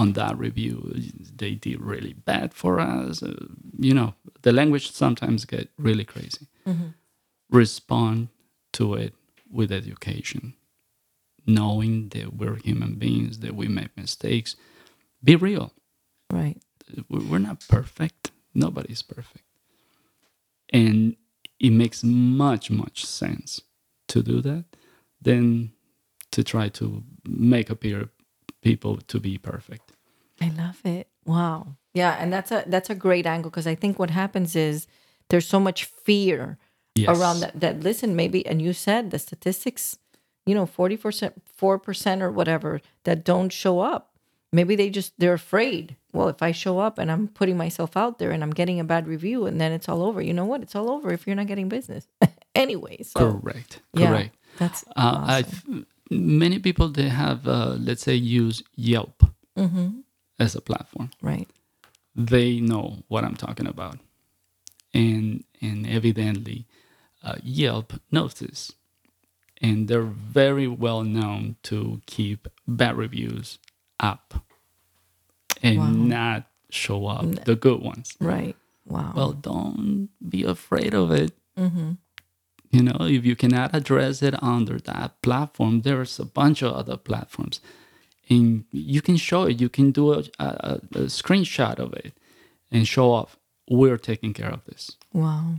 [0.00, 0.94] on that review.
[1.36, 3.22] They did really bad for us.
[3.22, 3.46] Uh,
[3.78, 6.46] you know the language sometimes get really crazy.
[7.50, 8.28] Respond
[8.72, 9.14] to it
[9.50, 10.54] with education
[11.46, 14.54] knowing that we're human beings that we make mistakes
[15.22, 15.72] be real
[16.32, 16.58] Right.
[17.08, 19.44] we- we're not perfect nobody's perfect
[20.72, 21.16] and
[21.60, 23.60] it makes much much sense
[24.08, 24.64] to do that
[25.20, 25.72] than
[26.30, 28.10] to try to make appear
[28.62, 29.92] people to be perfect
[30.40, 31.08] I love it.
[31.26, 31.74] Wow.
[31.94, 34.86] Yeah, and that's a that's a great angle because I think what happens is
[35.30, 36.58] there's so much fear
[36.94, 39.98] yes around that that listen maybe and you said the statistics
[40.46, 44.07] you know 40% 4% or whatever that don't show up
[44.52, 45.96] maybe they just they're afraid.
[46.12, 48.84] Well if i show up and i'm putting myself out there and i'm getting a
[48.84, 50.62] bad review and then it's all over you know what?
[50.62, 52.06] It's all over if you're not getting business.
[52.54, 53.80] Anyways so correct.
[53.94, 54.36] yeah correct.
[54.58, 55.86] that's uh, awesome.
[56.10, 59.22] Many people they have uh, let's say use yelp
[59.56, 60.00] Mm-hmm.
[60.38, 61.10] as a platform.
[61.20, 61.48] Right.
[62.14, 63.98] They know what I'm talking about,
[64.94, 66.66] and and evidently,
[67.24, 68.72] uh, Yelp knows this,
[69.60, 73.58] and they're very well known to keep bad reviews
[74.00, 74.44] up,
[75.62, 75.90] and Wow.
[75.90, 78.16] not show up the good ones.
[78.20, 81.32] right wow Well, don't be afraid of it.
[81.58, 81.92] mm-hmm.
[82.70, 86.98] You know, if you cannot address it under that platform, there's a bunch of other
[86.98, 87.60] platforms,
[88.28, 89.58] and you can show it.
[89.58, 92.12] You can do a, a, a screenshot of it
[92.70, 93.38] and show off.
[93.70, 94.96] We're taking care of this.
[95.14, 95.54] wow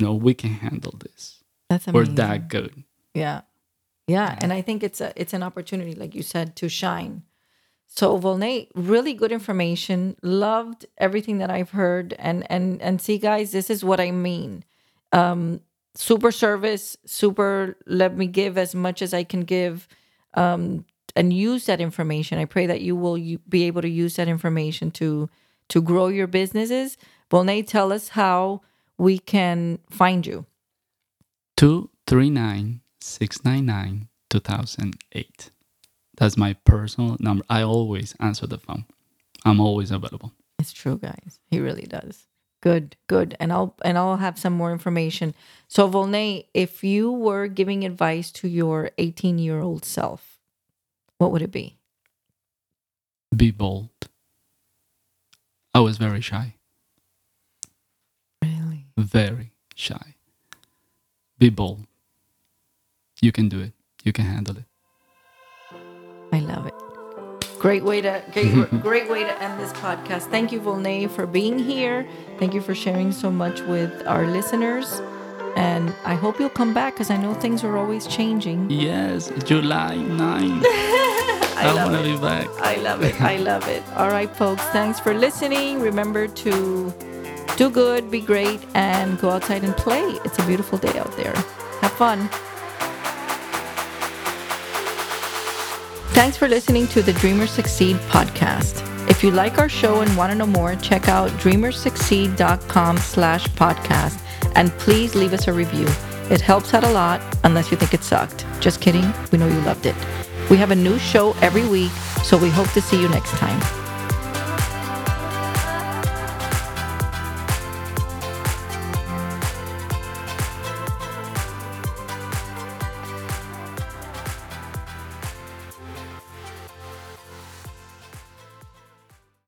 [0.00, 1.44] You know, we can handle this.
[1.68, 2.82] that's We're that good.
[3.14, 3.42] Yeah.
[4.08, 4.36] Yeah.
[4.42, 7.22] And I think it's a it's an opportunity, like you said, to shine.
[7.92, 10.16] So Volney, really good information.
[10.22, 12.14] Loved everything that I've heard.
[12.18, 14.64] And and and see, guys, this is what I mean.
[15.12, 15.60] Um,
[15.96, 19.88] super service, super let me give as much as I can give.
[20.34, 20.84] Um,
[21.16, 22.38] and use that information.
[22.38, 23.18] I pray that you will
[23.48, 25.28] be able to use that information to
[25.68, 26.96] to grow your businesses.
[27.30, 28.62] Volney, tell us how
[28.96, 30.46] we can find you.
[31.56, 35.50] 239 699 2008.
[36.20, 37.42] That's my personal number.
[37.48, 38.84] I always answer the phone.
[39.46, 40.32] I'm always available.
[40.58, 41.38] It's true, guys.
[41.50, 42.26] He really does.
[42.60, 43.34] Good, good.
[43.40, 45.34] And I'll and I'll have some more information.
[45.66, 50.38] So Volney, if you were giving advice to your 18 year old self,
[51.16, 51.78] what would it be?
[53.34, 53.88] Be bold.
[55.72, 56.56] I was very shy.
[58.42, 58.86] Really?
[58.98, 60.16] very shy.
[61.38, 61.86] Be bold.
[63.22, 63.72] You can do it.
[64.04, 64.64] You can handle it.
[66.32, 66.74] I love it.
[67.58, 70.30] Great way to great, great way to end this podcast.
[70.30, 72.08] Thank you, Volney, for being here.
[72.38, 75.02] Thank you for sharing so much with our listeners.
[75.56, 78.70] And I hope you'll come back because I know things are always changing.
[78.70, 80.64] Yes, July 9th.
[81.60, 82.48] I, love want to be back.
[82.60, 83.20] I love it.
[83.20, 83.82] I love it.
[83.96, 84.62] All right, folks.
[84.66, 85.80] Thanks for listening.
[85.80, 86.94] Remember to
[87.56, 90.18] do good, be great, and go outside and play.
[90.24, 91.34] It's a beautiful day out there.
[91.82, 92.30] Have fun.
[96.12, 98.86] Thanks for listening to the Dreamers Succeed podcast.
[99.08, 104.20] If you like our show and want to know more, check out dreamersucceed.com slash podcast
[104.54, 105.86] And please leave us a review.
[106.30, 108.44] It helps out a lot unless you think it sucked.
[108.60, 109.12] Just kidding.
[109.32, 109.96] We know you loved it.
[110.50, 111.92] We have a new show every week,
[112.24, 113.79] so we hope to see you next time.